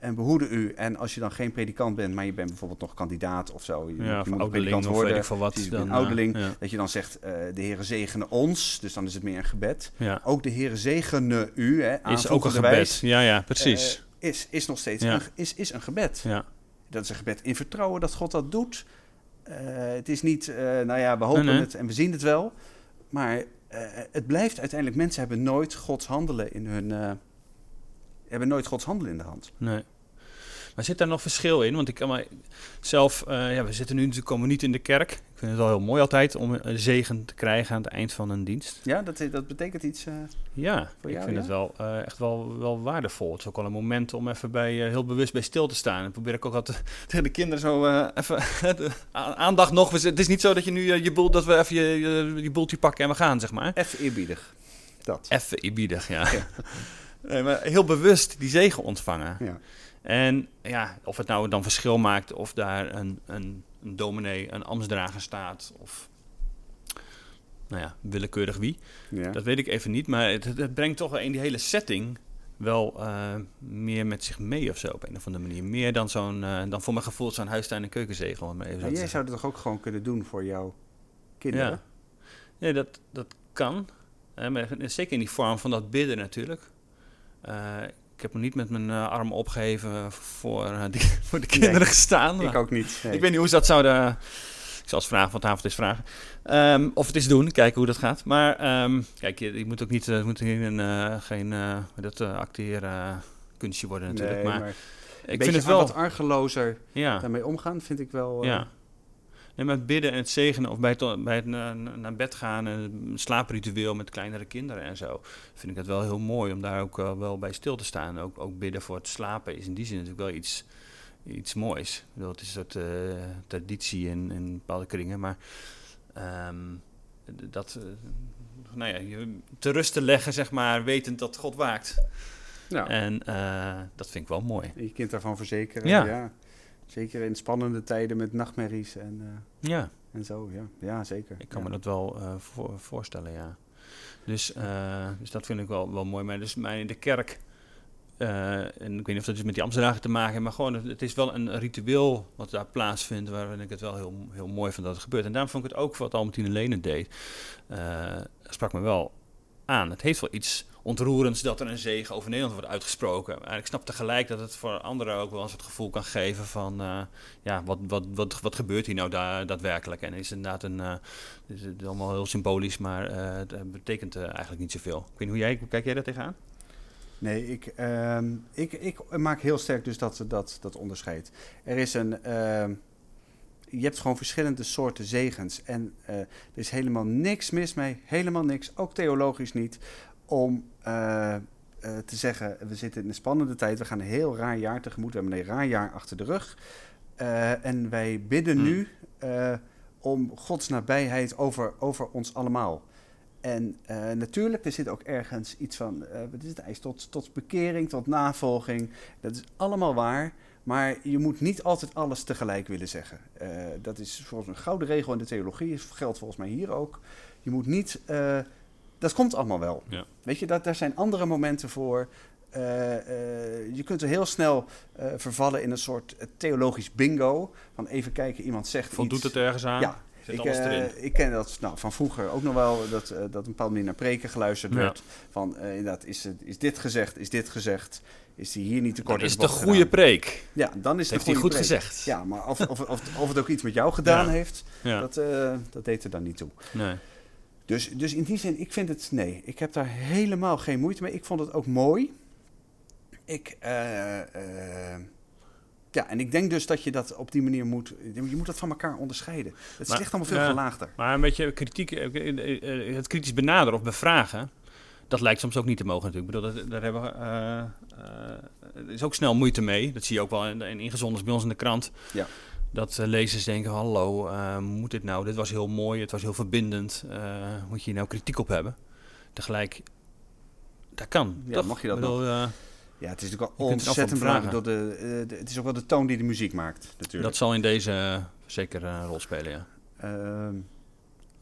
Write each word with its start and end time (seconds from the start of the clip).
en 0.04 0.14
behoede 0.14 0.48
u. 0.48 0.72
En 0.72 0.96
als 0.96 1.14
je 1.14 1.20
dan 1.20 1.32
geen 1.32 1.52
predikant 1.52 1.96
bent, 1.96 2.14
maar 2.14 2.24
je 2.24 2.32
bent 2.32 2.48
bijvoorbeeld 2.48 2.80
nog 2.80 2.94
kandidaat 2.94 3.52
of 3.52 3.64
zo. 3.64 3.88
Je, 3.88 3.96
je 3.96 4.02
Ja, 4.02 4.20
of 4.20 4.26
moet 4.26 4.50
predikant 4.50 4.84
weet 4.84 4.94
worden. 4.94 5.16
ik 5.16 5.24
veel 5.24 5.38
wat. 5.38 5.52
precies, 5.52 5.70
Dan, 5.70 5.80
een 5.80 5.88
eh, 5.88 5.94
ouderling. 5.94 6.38
ja. 6.38 6.54
Dat 6.58 6.70
je 6.70 6.76
dan 6.76 6.88
zegt, 6.88 7.18
eh, 7.18 7.30
de 7.54 7.60
Heere 7.62 7.82
zegene 7.82 8.28
ons. 8.28 8.80
Dus 8.80 8.92
dan 8.92 9.04
is 9.04 9.14
het 9.14 9.22
meer 9.22 9.38
een 9.38 9.44
gebed. 9.44 9.92
ja. 9.96 10.20
Ook 10.24 10.42
de 10.42 10.50
Heere 10.50 10.76
zegene 10.76 11.50
u. 11.54 11.82
Hè, 11.82 12.12
Is 12.12 12.28
ook 12.28 12.44
een 12.44 12.50
gebed. 12.50 12.70
wijs, 12.70 13.00
Ja, 13.00 13.20
ja, 13.20 13.42
precies. 13.42 14.04
eh, 14.18 14.28
is, 14.28 14.46
is 14.50 14.66
nog 14.66 14.78
steeds 14.78 15.02
een, 15.04 15.20
is, 15.34 15.54
is 15.54 15.72
een 15.72 15.82
gebed. 15.82 16.20
ja. 16.24 16.44
Dat 16.88 17.02
is 17.02 17.08
een 17.08 17.16
gebed 17.16 17.40
in 17.42 17.56
vertrouwen 17.56 18.00
dat 18.00 18.14
God 18.14 18.30
dat 18.30 18.52
doet. 18.52 18.84
Het 19.48 20.08
is 20.08 20.22
niet, 20.22 20.52
nou 20.84 20.98
ja, 20.98 21.18
we 21.18 21.24
hopen 21.24 21.44
Nee, 21.44 21.54
nee. 21.54 21.62
het 21.62 21.74
en 21.74 21.86
we 21.86 21.92
zien 21.92 22.12
het 22.12 22.22
wel. 22.22 22.52
Maar 23.08 23.42
het 24.12 24.26
blijft 24.26 24.60
uiteindelijk, 24.60 24.98
mensen 25.00 25.20
hebben 25.20 25.42
nooit 25.42 25.74
Gods 25.74 26.06
handelen 26.06 26.52
in 26.52 26.66
hun... 26.66 27.18
hebben 28.28 28.48
nooit 28.48 28.66
Gods 28.66 28.84
handelen 28.84 29.12
in 29.12 29.18
de 29.18 29.24
hand. 29.24 29.52
Nee. 29.56 29.82
Maar 30.74 30.84
zit 30.84 30.98
daar 30.98 31.08
nog 31.08 31.22
verschil 31.22 31.62
in? 31.62 31.74
Want 31.74 31.88
ik 31.88 31.94
kan 31.94 32.08
maar 32.08 32.24
zelf, 32.80 33.24
eh, 33.28 33.54
ja, 33.54 33.64
we 33.64 33.72
zitten 33.72 33.96
nu 33.96 34.00
natuurlijk 34.02 34.28
komen 34.28 34.48
niet 34.48 34.62
in 34.62 34.72
de 34.72 34.78
kerk. 34.78 35.10
Ik 35.12 35.18
vind 35.34 35.50
het 35.50 35.60
wel 35.60 35.68
heel 35.68 35.80
mooi 35.80 36.00
altijd 36.00 36.34
om 36.36 36.58
een 36.62 36.78
zegen 36.78 37.24
te 37.24 37.34
krijgen 37.34 37.74
aan 37.76 37.82
het 37.82 37.92
eind 37.92 38.12
van 38.12 38.30
een 38.30 38.44
dienst. 38.44 38.80
Ja, 38.82 39.02
dat, 39.02 39.22
dat 39.30 39.46
betekent 39.46 39.82
iets... 39.82 40.06
eh, 40.06 40.12
Ja, 40.52 40.90
Voor 41.00 41.10
ik 41.10 41.16
vind 41.18 41.30
ja? 41.30 41.36
het 41.36 41.46
wel 41.46 41.74
eh, 41.76 41.98
echt 42.06 42.18
wel, 42.18 42.58
wel 42.58 42.82
waardevol. 42.82 43.30
Het 43.32 43.40
is 43.40 43.46
ook 43.46 43.56
wel 43.56 43.64
een 43.64 43.72
moment 43.72 44.14
om 44.14 44.28
even 44.28 44.50
bij, 44.50 44.72
heel 44.74 45.04
bewust 45.04 45.32
bij 45.32 45.42
stil 45.42 45.66
te 45.66 45.74
staan. 45.74 46.04
En 46.04 46.10
probeer 46.10 46.34
ik 46.34 46.44
ook 46.44 46.54
altijd 46.54 46.82
tegen 47.06 47.22
de 47.24 47.30
kinderen 47.30 47.60
zo 47.60 47.86
even 48.14 48.42
aandacht 49.36 49.72
nog. 49.72 49.90
Het 50.02 50.18
is 50.18 50.28
niet 50.28 50.40
zo 50.40 50.54
dat 50.54 50.64
je 50.64 50.70
nu 50.70 50.94
je 51.02 51.12
boel, 51.12 51.30
dat 51.30 51.44
we 51.44 51.56
even 51.58 51.76
je, 51.76 51.82
je, 52.00 52.42
je 52.42 52.50
boeltje 52.50 52.76
pakken 52.78 53.04
en 53.04 53.10
we 53.10 53.16
gaan, 53.16 53.40
zeg 53.40 53.52
maar. 53.52 53.72
even 53.74 53.98
eerbiedig. 53.98 54.54
Dat. 55.02 55.26
Even 55.28 55.58
eerbiedig, 55.58 56.08
ja. 56.08 56.26
Nee, 57.28 57.42
maar 57.42 57.62
heel 57.62 57.84
bewust 57.84 58.36
die 58.38 58.48
zegen 58.48 58.82
ontvangen. 58.82 59.36
Ja. 59.40 59.58
En 60.04 60.48
ja, 60.62 60.98
of 61.04 61.16
het 61.16 61.26
nou 61.26 61.48
dan 61.48 61.62
verschil 61.62 61.98
maakt 61.98 62.32
of 62.32 62.52
daar 62.52 62.94
een, 62.94 63.20
een, 63.26 63.64
een 63.82 63.96
dominee, 63.96 64.52
een 64.52 64.64
ambtsdrager 64.64 65.20
staat 65.20 65.72
of 65.78 66.08
nou 67.68 67.82
ja, 67.82 67.96
willekeurig 68.00 68.56
wie. 68.56 68.78
Ja. 69.10 69.30
Dat 69.30 69.42
weet 69.42 69.58
ik 69.58 69.66
even 69.66 69.90
niet, 69.90 70.06
maar 70.06 70.30
het, 70.30 70.74
brengt 70.74 70.96
toch 70.96 71.10
wel 71.10 71.20
in 71.20 71.32
die 71.32 71.40
hele 71.40 71.58
setting 71.58 72.18
wel 72.56 72.94
eh, 72.98 73.34
meer 73.58 74.06
met 74.06 74.24
zich 74.24 74.38
mee 74.38 74.70
of 74.70 74.78
zo 74.78 74.88
op 74.88 75.08
een 75.08 75.16
of 75.16 75.26
andere 75.26 75.44
manier. 75.46 75.64
Meer 75.64 75.92
dan 75.92 76.08
zo'n, 76.08 76.44
eh, 76.44 76.62
dan 76.68 76.82
voor 76.82 76.92
mijn 76.92 77.04
gevoel 77.04 77.30
zo'n 77.30 77.46
huistuin- 77.46 77.82
en 77.82 77.88
keukenzegel. 77.88 78.48
om 78.48 78.56
maar 78.56 78.66
even 78.66 78.80
zo 78.80 78.88
jij 78.88 79.06
zou 79.06 79.24
dat 79.24 79.34
toch 79.34 79.44
ook 79.44 79.56
gewoon 79.56 79.80
kunnen 79.80 80.02
doen 80.02 80.24
voor 80.24 80.44
jouw 80.44 80.74
kinderen? 81.38 81.70
Ja. 81.70 81.82
Nee, 82.58 82.72
dat, 82.72 83.00
dat 83.10 83.34
kan. 83.52 83.88
Eh, 84.34 84.48
maar 84.48 84.68
zeker 84.78 85.12
in 85.12 85.18
die 85.18 85.30
vorm 85.30 85.58
van 85.58 85.70
dat 85.70 85.90
bidden 85.90 86.16
natuurlijk. 86.16 86.70
Ik 88.16 88.22
heb 88.22 88.32
nog 88.32 88.42
niet 88.42 88.54
met 88.54 88.70
mijn 88.70 88.90
eh, 88.90 89.08
arm 89.08 89.32
opgeheven 89.32 90.12
voor, 90.12 90.64
eh, 90.66 90.84
die, 90.90 91.00
voor 91.28 91.40
de 91.40 91.46
kinderen 91.46 91.74
Nee, 91.78 91.84
gestaan. 91.86 92.40
Ik 92.42 92.54
ook 92.54 92.70
niet. 92.70 93.00
nee. 93.02 93.12
ik 93.12 93.20
weet 93.20 93.30
niet 93.30 93.38
hoe 93.38 93.48
ze 93.48 93.54
dat 93.54 93.66
zouden... 93.66 94.08
Ik 94.82 94.90
zal 94.90 94.98
eens 94.98 95.08
vragen, 95.08 95.30
vanavond 95.30 95.64
eens 95.64 95.74
vragen. 95.74 96.04
Ehm, 96.42 96.88
of 96.94 97.06
het 97.06 97.16
is 97.16 97.28
doen, 97.28 97.50
kijken 97.50 97.76
hoe 97.76 97.86
dat 97.86 97.96
gaat. 97.96 98.24
Maar 98.24 98.56
ehm, 98.56 99.02
kijk, 99.20 99.38
je, 99.38 99.58
je 99.58 99.66
moet 99.66 99.82
ook 99.82 99.90
niet... 99.90 100.08
eh, 100.08 100.14
Het 100.16 100.24
moet 100.24 100.38
geen, 101.24 101.54
dat 102.00 102.20
acteren 102.20 103.22
kunstje 103.56 103.86
worden 103.86 104.08
natuurlijk. 104.08 104.36
Nee, 104.36 104.46
maar, 104.46 104.60
maar 104.60 104.74
ik 105.26 105.42
vind 105.42 105.54
het 105.56 105.64
wel... 105.64 105.78
wat 105.78 105.94
argelozer 105.94 106.76
Ja. 106.92 107.18
daarmee 107.18 107.46
omgaan, 107.46 107.80
vind 107.80 108.00
ik 108.00 108.10
wel... 108.10 108.44
Ja. 108.44 108.66
Nee, 109.54 109.66
maar 109.66 109.74
het 109.76 109.86
bidden 109.86 110.10
en 110.10 110.16
het 110.16 110.28
zegenen 110.28 110.70
of 110.70 110.78
bij 110.78 110.90
het, 110.98 111.24
bij 111.24 111.36
het 111.36 111.44
na- 111.46 111.72
na- 111.74 111.96
naar 111.96 112.14
bed 112.16 112.34
gaan, 112.34 112.66
en 112.66 113.12
slaapritueel 113.14 113.94
met 113.94 114.10
kleinere 114.10 114.44
kinderen 114.44 114.82
en 114.82 114.96
zo, 114.96 115.20
vind 115.54 115.72
ik 115.72 115.76
het 115.78 115.86
wel 115.86 116.02
heel 116.02 116.18
mooi 116.18 116.52
om 116.52 116.60
daar 116.60 116.80
ook 116.80 116.98
eh, 116.98 117.18
wel 117.18 117.38
bij 117.38 117.52
stil 117.52 117.76
te 117.76 117.84
staan. 117.84 118.18
Ook, 118.18 118.38
ook 118.38 118.58
bidden 118.58 118.82
voor 118.82 118.96
het 118.96 119.08
slapen 119.08 119.56
is 119.56 119.66
in 119.66 119.74
die 119.74 119.84
zin 119.86 119.96
natuurlijk 119.96 120.22
wel 120.26 120.34
iets, 120.36 120.64
iets 121.26 121.54
moois. 121.54 122.04
Het 122.18 122.40
is 122.40 122.46
een 122.46 122.52
soort 122.52 122.74
eh, 122.76 122.84
traditie 123.46 124.08
in, 124.08 124.30
in 124.30 124.52
bepaalde 124.52 124.86
kringen, 124.86 125.20
maar 125.20 125.36
ehm, 126.14 126.56
dat, 127.50 127.78
eh, 127.80 127.82
nou 128.76 128.90
ja, 128.92 128.98
je 128.98 129.38
te 129.58 129.70
rust 129.70 129.92
te 129.92 130.02
leggen, 130.02 130.32
zeg 130.32 130.50
maar, 130.50 130.84
wetend 130.84 131.18
dat 131.18 131.36
God 131.36 131.54
waakt. 131.54 132.02
Ja. 132.68 132.88
En 132.88 133.22
eh, 133.26 133.80
dat 133.94 134.10
vind 134.10 134.24
ik 134.24 134.28
wel 134.30 134.40
mooi. 134.40 134.72
Je 134.76 134.92
kind 134.92 135.10
daarvan 135.10 135.36
verzekeren. 135.36 135.88
Ja. 135.88 136.04
Ja. 136.06 136.32
Zeker 136.94 137.22
in 137.22 137.34
spannende 137.34 137.82
tijden 137.82 138.16
met 138.16 138.32
nachtmerries 138.32 138.96
en, 138.96 139.20
eh, 139.20 139.68
Ja. 139.70 139.90
en 140.12 140.24
zo. 140.24 140.50
Ja, 140.52 140.66
ja 140.78 141.04
zeker. 141.04 141.36
Ik 141.38 141.48
kan 141.48 141.62
ja. 141.62 141.68
me 141.68 141.72
dat 141.72 141.84
wel 141.84 142.16
eh, 142.16 142.34
voor, 142.38 142.78
voorstellen, 142.78 143.32
ja. 143.32 143.56
Dus, 144.24 144.52
eh, 144.52 145.08
dus 145.18 145.30
dat 145.30 145.46
vind 145.46 145.60
ik 145.60 145.68
wel, 145.68 145.92
wel 145.92 146.04
mooi. 146.04 146.24
Maar 146.24 146.38
dus 146.38 146.56
in 146.56 146.86
de 146.86 146.94
kerk, 146.94 147.40
en 148.16 148.98
ik 148.98 149.06
weet 149.06 149.06
niet 149.06 149.18
of 149.18 149.24
dat 149.24 149.34
dus 149.34 149.44
met 149.44 149.54
die 149.54 149.62
Amsterdam 149.62 150.00
te 150.00 150.08
maken 150.08 150.30
heeft, 150.30 150.42
maar 150.42 150.52
gewoon, 150.52 150.74
het, 150.74 150.84
het 150.84 151.02
is 151.02 151.14
wel 151.14 151.34
een 151.34 151.58
ritueel 151.58 152.26
wat 152.36 152.50
daar 152.50 152.66
plaatsvindt, 152.66 153.30
waarin 153.30 153.60
ik 153.60 153.70
het 153.70 153.80
wel 153.80 153.94
heel, 153.96 154.14
heel 154.30 154.48
mooi 154.48 154.72
vind 154.72 154.86
dat 154.86 154.94
het 154.94 155.04
gebeurt. 155.04 155.24
En 155.24 155.32
daarom 155.32 155.50
vond 155.50 155.64
ik 155.64 155.70
het 155.70 155.78
ook 155.78 155.96
wat 155.96 156.14
Albertine 156.14 156.48
Lene 156.48 156.80
deed, 156.80 157.14
sprak 158.42 158.72
me 158.72 158.80
wel 158.80 159.12
aan. 159.64 159.90
Het 159.90 160.02
heeft 160.02 160.20
wel 160.20 160.30
iets 160.32 160.66
ontroerends 160.82 161.42
dat 161.42 161.60
er 161.60 161.66
een 161.66 161.78
zegen 161.78 162.14
over 162.14 162.30
Nederland 162.30 162.54
wordt 162.58 162.72
uitgesproken. 162.72 163.38
Maar 163.44 163.58
ik 163.58 163.66
snap 163.66 163.86
tegelijk 163.86 164.28
dat 164.28 164.40
het 164.40 164.56
voor 164.56 164.80
anderen 164.80 165.14
ook 165.16 165.30
wel 165.30 165.42
eens 165.42 165.52
het 165.52 165.62
gevoel 165.62 165.90
kan 165.90 166.04
geven 166.04 166.44
van... 166.44 166.80
eh, 166.80 167.00
ja, 167.42 167.62
wat, 167.64 167.78
wat, 167.88 168.04
wat, 168.14 168.40
wat 168.40 168.54
gebeurt 168.54 168.86
hier 168.86 168.94
nou 168.94 169.10
da 169.10 169.44
daadwerkelijk? 169.44 170.02
En 170.02 170.12
is 170.12 170.28
het 170.28 170.36
inderdaad 170.36 170.62
een... 170.62 170.78
het 170.78 171.00
is 171.80 171.86
allemaal 171.86 172.12
heel 172.12 172.26
symbolisch, 172.26 172.78
maar 172.78 173.06
eh, 173.06 173.36
het 173.36 173.72
betekent 173.72 174.16
eigenlijk 174.16 174.60
niet 174.60 174.72
zoveel. 174.72 174.98
Ik 174.98 175.18
weet 175.18 175.18
niet 175.18 175.28
hoe 175.28 175.38
jij... 175.38 175.56
Hoe 175.58 175.68
kijk 175.68 175.84
jij 175.84 175.94
daar 175.94 176.02
tegenaan? 176.02 176.36
Nee, 177.18 177.46
ik, 177.46 177.66
ehm, 177.66 178.34
ik, 178.52 178.72
ik 178.72 179.16
maak 179.16 179.40
heel 179.40 179.58
sterk 179.58 179.84
dus 179.84 179.98
dat, 179.98 180.24
dat, 180.26 180.58
dat 180.60 180.76
onderscheid. 180.76 181.30
Er 181.64 181.76
is 181.76 181.94
een... 181.94 182.18
je 183.78 183.84
hebt 183.84 183.98
gewoon 183.98 184.16
verschillende 184.16 184.62
soorten 184.62 185.04
zegens. 185.04 185.62
En 185.62 185.94
eh, 186.04 186.18
er 186.18 186.28
is 186.54 186.70
helemaal 186.70 187.04
niks 187.04 187.50
mis 187.50 187.74
mee. 187.74 188.00
Helemaal 188.04 188.44
niks. 188.44 188.76
Ook 188.76 188.94
theologisch 188.94 189.52
niet. 189.52 189.78
Om 190.24 190.64
eh, 190.82 191.34
eh, 191.34 191.40
te 191.80 192.16
zeggen, 192.16 192.56
we 192.68 192.74
zitten 192.74 193.02
in 193.02 193.08
een 193.08 193.14
spannende 193.14 193.54
tijd. 193.54 193.78
We 193.78 193.84
gaan 193.84 194.00
een 194.00 194.06
heel 194.06 194.36
raar 194.36 194.56
jaar 194.56 194.80
tegemoet. 194.80 195.12
We 195.12 195.18
hebben 195.18 195.38
een 195.38 195.44
raar 195.44 195.66
jaar 195.66 195.92
achter 195.92 196.16
de 196.16 196.24
rug. 196.24 196.58
En 197.62 197.90
wij 197.90 198.22
bidden 198.28 198.56
Hmm. 198.56 198.64
nu 198.64 198.88
om 200.00 200.32
Gods 200.36 200.68
nabijheid 200.68 201.38
over, 201.38 201.72
over 201.78 202.08
ons 202.08 202.34
allemaal. 202.34 202.82
En 203.40 203.76
natuurlijk, 204.14 204.64
er 204.64 204.72
zit 204.72 204.88
ook 204.88 205.02
ergens 205.02 205.56
iets 205.56 205.76
van, 205.76 206.06
eh 206.06 206.20
wat 206.30 206.42
is 206.42 206.52
het, 206.56 206.80
tot, 206.80 207.10
tot 207.10 207.32
bekering, 207.32 207.88
tot 207.88 208.06
navolging. 208.06 208.90
Dat 209.20 209.34
is 209.34 209.42
allemaal 209.56 209.94
waar, 209.94 210.32
maar 210.64 210.96
je 211.02 211.18
moet 211.18 211.40
niet 211.40 211.62
altijd 211.62 211.94
alles 211.94 212.22
tegelijk 212.22 212.68
willen 212.68 212.88
zeggen. 212.88 213.18
Eh, 213.32 213.48
dat 213.82 213.98
is 213.98 214.22
volgens 214.26 214.50
een 214.56 214.62
gouden 214.62 214.88
regel 214.88 215.12
in 215.12 215.18
de 215.18 215.24
theologie, 215.24 215.78
geldt 215.78 216.18
volgens 216.18 216.38
mij 216.38 216.48
hier 216.48 216.70
ook. 216.70 217.00
Je 217.40 217.50
moet 217.50 217.66
niet, 217.66 218.00
eh, 218.04 218.38
dat 218.98 219.12
komt 219.12 219.34
allemaal 219.34 219.60
wel. 219.60 219.82
Ja. 219.88 220.04
Weet 220.22 220.38
je, 220.38 220.46
dat, 220.46 220.64
daar 220.64 220.74
zijn 220.74 220.96
andere 220.96 221.26
momenten 221.26 221.68
voor. 221.68 222.08
Eh, 222.50 222.62
je 223.74 223.82
kunt 223.84 224.02
er 224.02 224.08
heel 224.08 224.26
snel 224.26 224.64
vervallen 225.16 225.62
in 225.62 225.70
een 225.70 225.78
soort 225.78 226.16
theologisch 226.36 226.92
bingo. 226.92 227.54
Van 227.74 227.86
even 227.86 228.12
kijken, 228.12 228.44
iemand 228.44 228.66
zegt 228.66 228.94
Voldoet 228.94 229.14
iets. 229.18 229.26
het 229.26 229.36
ergens 229.36 229.66
aan? 229.66 229.80
Ja, 229.80 230.02
ik, 230.26 230.92
ik 230.94 231.12
ken 231.12 231.30
dat 231.30 231.58
nou, 231.60 231.78
van 231.78 231.92
vroeger 231.92 232.30
ook 232.30 232.42
nog 232.42 232.54
wel, 232.54 232.88
dat, 232.90 233.08
dat 233.08 233.18
een 233.18 233.42
bepaalde 233.42 233.72
manier 233.72 233.84
naar 233.84 233.94
preken 233.94 234.28
geluisterd 234.28 234.72
Ja. 234.72 234.78
werd. 234.78 235.02
Van 235.30 235.56
eh, 235.56 235.68
inderdaad, 235.76 236.04
is, 236.04 236.28
is 236.44 236.58
dit 236.58 236.78
gezegd, 236.78 237.18
is 237.18 237.30
dit 237.30 237.48
gezegd, 237.48 238.02
is 238.36 238.52
die 238.52 238.64
hier 238.64 238.80
niet 238.80 238.94
te 238.94 239.02
kort 239.02 239.16
Dan 239.18 239.26
is 239.26 239.32
het 239.32 239.40
de 239.40 239.46
een 239.46 239.52
goede 239.52 239.72
gedaan? 239.72 239.88
preek. 239.88 240.44
Ja, 240.52 240.72
dan 240.76 240.98
is 241.00 241.04
het 241.04 241.14
heeft 241.14 241.26
hij 241.26 241.34
goed 241.34 241.48
preek. 241.50 241.60
gezegd. 241.62 242.02
Ja, 242.04 242.24
maar 242.24 242.46
of, 242.46 242.60
of, 242.60 242.80
of, 242.80 243.18
of 243.18 243.28
het 243.28 243.38
ook 243.38 243.48
iets 243.48 243.62
met 243.62 243.74
jou 243.74 243.92
gedaan 243.92 244.24
Ja. 244.26 244.30
heeft, 244.30 244.64
Ja. 244.82 245.00
dat, 245.00 245.16
eh, 245.16 245.54
dat 245.70 245.84
deed 245.84 246.04
er 246.04 246.10
dan 246.10 246.22
niet 246.22 246.36
toe. 246.36 246.48
Nee. 246.72 246.96
Dus, 247.64 247.88
dus 247.90 248.14
in 248.14 248.22
die 248.22 248.36
zin, 248.38 248.60
ik 248.60 248.72
vind 248.72 248.88
het, 248.88 249.08
nee, 249.10 249.42
ik 249.44 249.58
heb 249.58 249.72
daar 249.72 249.88
helemaal 249.88 250.58
geen 250.58 250.80
moeite 250.80 251.02
mee. 251.02 251.12
Ik 251.12 251.24
vond 251.24 251.40
het 251.40 251.52
ook 251.52 251.66
mooi. 251.66 252.12
Ik, 253.24 253.56
eh, 253.60 254.20
eh, 254.20 255.00
ja, 255.90 256.08
en 256.08 256.20
ik 256.20 256.30
denk 256.32 256.50
dus 256.50 256.66
dat 256.66 256.82
je 256.82 256.90
dat 256.90 257.14
op 257.16 257.32
die 257.32 257.42
manier 257.42 257.66
moet, 257.66 257.94
je 258.14 258.22
moet 258.36 258.46
dat 258.46 258.58
van 258.58 258.68
elkaar 258.70 258.96
onderscheiden. 258.96 259.52
Het 259.78 259.88
Maar- 259.88 259.98
ligt 259.98 260.12
allemaal 260.12 260.30
veel 260.32 260.40
ja. 260.42 260.48
gelaagder. 260.48 260.88
Maar 260.96 261.14
een 261.14 261.20
beetje 261.20 261.52
kritiek, 261.52 261.90
het 262.94 263.06
kritisch 263.06 263.34
benaderen 263.34 263.74
of 263.78 263.82
bevragen, 263.84 264.50
dat 265.08 265.20
lijkt 265.20 265.40
soms 265.40 265.56
ook 265.56 265.64
niet 265.64 265.76
te 265.76 265.84
mogen 265.84 266.12
natuurlijk. 266.12 266.34
Ik 266.34 266.40
bedoel, 266.40 266.54
dat, 266.62 266.70
daar 266.70 266.82
hebben 266.82 267.02
we, 267.02 267.08
er 268.74 268.90
is 268.90 269.02
ook 269.02 269.14
snel 269.14 269.34
moeite 269.34 269.60
mee. 269.62 269.92
Dat 269.92 270.04
zie 270.04 270.16
je 270.16 270.22
ook 270.22 270.30
wel 270.30 270.46
in, 270.46 270.62
in 270.62 270.80
ingezonders 270.80 271.24
bij 271.24 271.32
ons 271.32 271.42
in 271.42 271.48
de 271.48 271.54
krant. 271.54 271.90
Ja. 272.12 272.26
Dat 272.70 272.98
eh, 272.98 273.06
lezers 273.06 273.44
denken, 273.44 273.70
hallo, 273.70 274.30
moet 274.60 274.90
dit 274.90 275.02
nou? 275.02 275.24
Dit 275.24 275.34
was 275.34 275.50
heel 275.50 275.68
mooi, 275.68 276.00
het 276.00 276.10
was 276.10 276.22
heel 276.22 276.34
verbindend. 276.34 277.04
moet 277.68 277.78
je 277.78 277.84
hier 277.84 277.94
nou 277.94 278.06
kritiek 278.06 278.38
op 278.38 278.48
hebben? 278.48 278.76
Tegelijk, 279.32 279.82
dat 280.94 281.08
kan. 281.08 281.42
Ja, 281.46 281.54
toch? 281.54 281.66
mag 281.66 281.82
je 281.82 281.88
dat 281.88 282.00
bedoel, 282.00 282.24
Ja, 282.24 282.50
het 282.98 283.22
is 283.22 283.30
natuurlijk 283.30 283.58
er 283.58 283.64
ontzettend 283.64 284.18
belangrijk. 284.18 284.50
Door 284.50 284.62
de, 284.62 285.24
de- 285.28 285.36
het 285.36 285.50
is 285.50 285.58
ook 285.58 285.64
wel 285.64 285.72
de 285.72 285.86
toon 285.86 286.06
die 286.06 286.16
de 286.16 286.22
muziek 286.24 286.52
maakt, 286.52 286.94
natuurlijk. 286.98 287.22
dat 287.24 287.36
zal 287.36 287.54
in 287.54 287.62
deze 287.62 288.22
zeker 288.46 288.84
een 288.84 289.06
rol 289.06 289.20
spelen, 289.20 289.52
ja. 289.52 289.66
Ehm, 289.96 290.54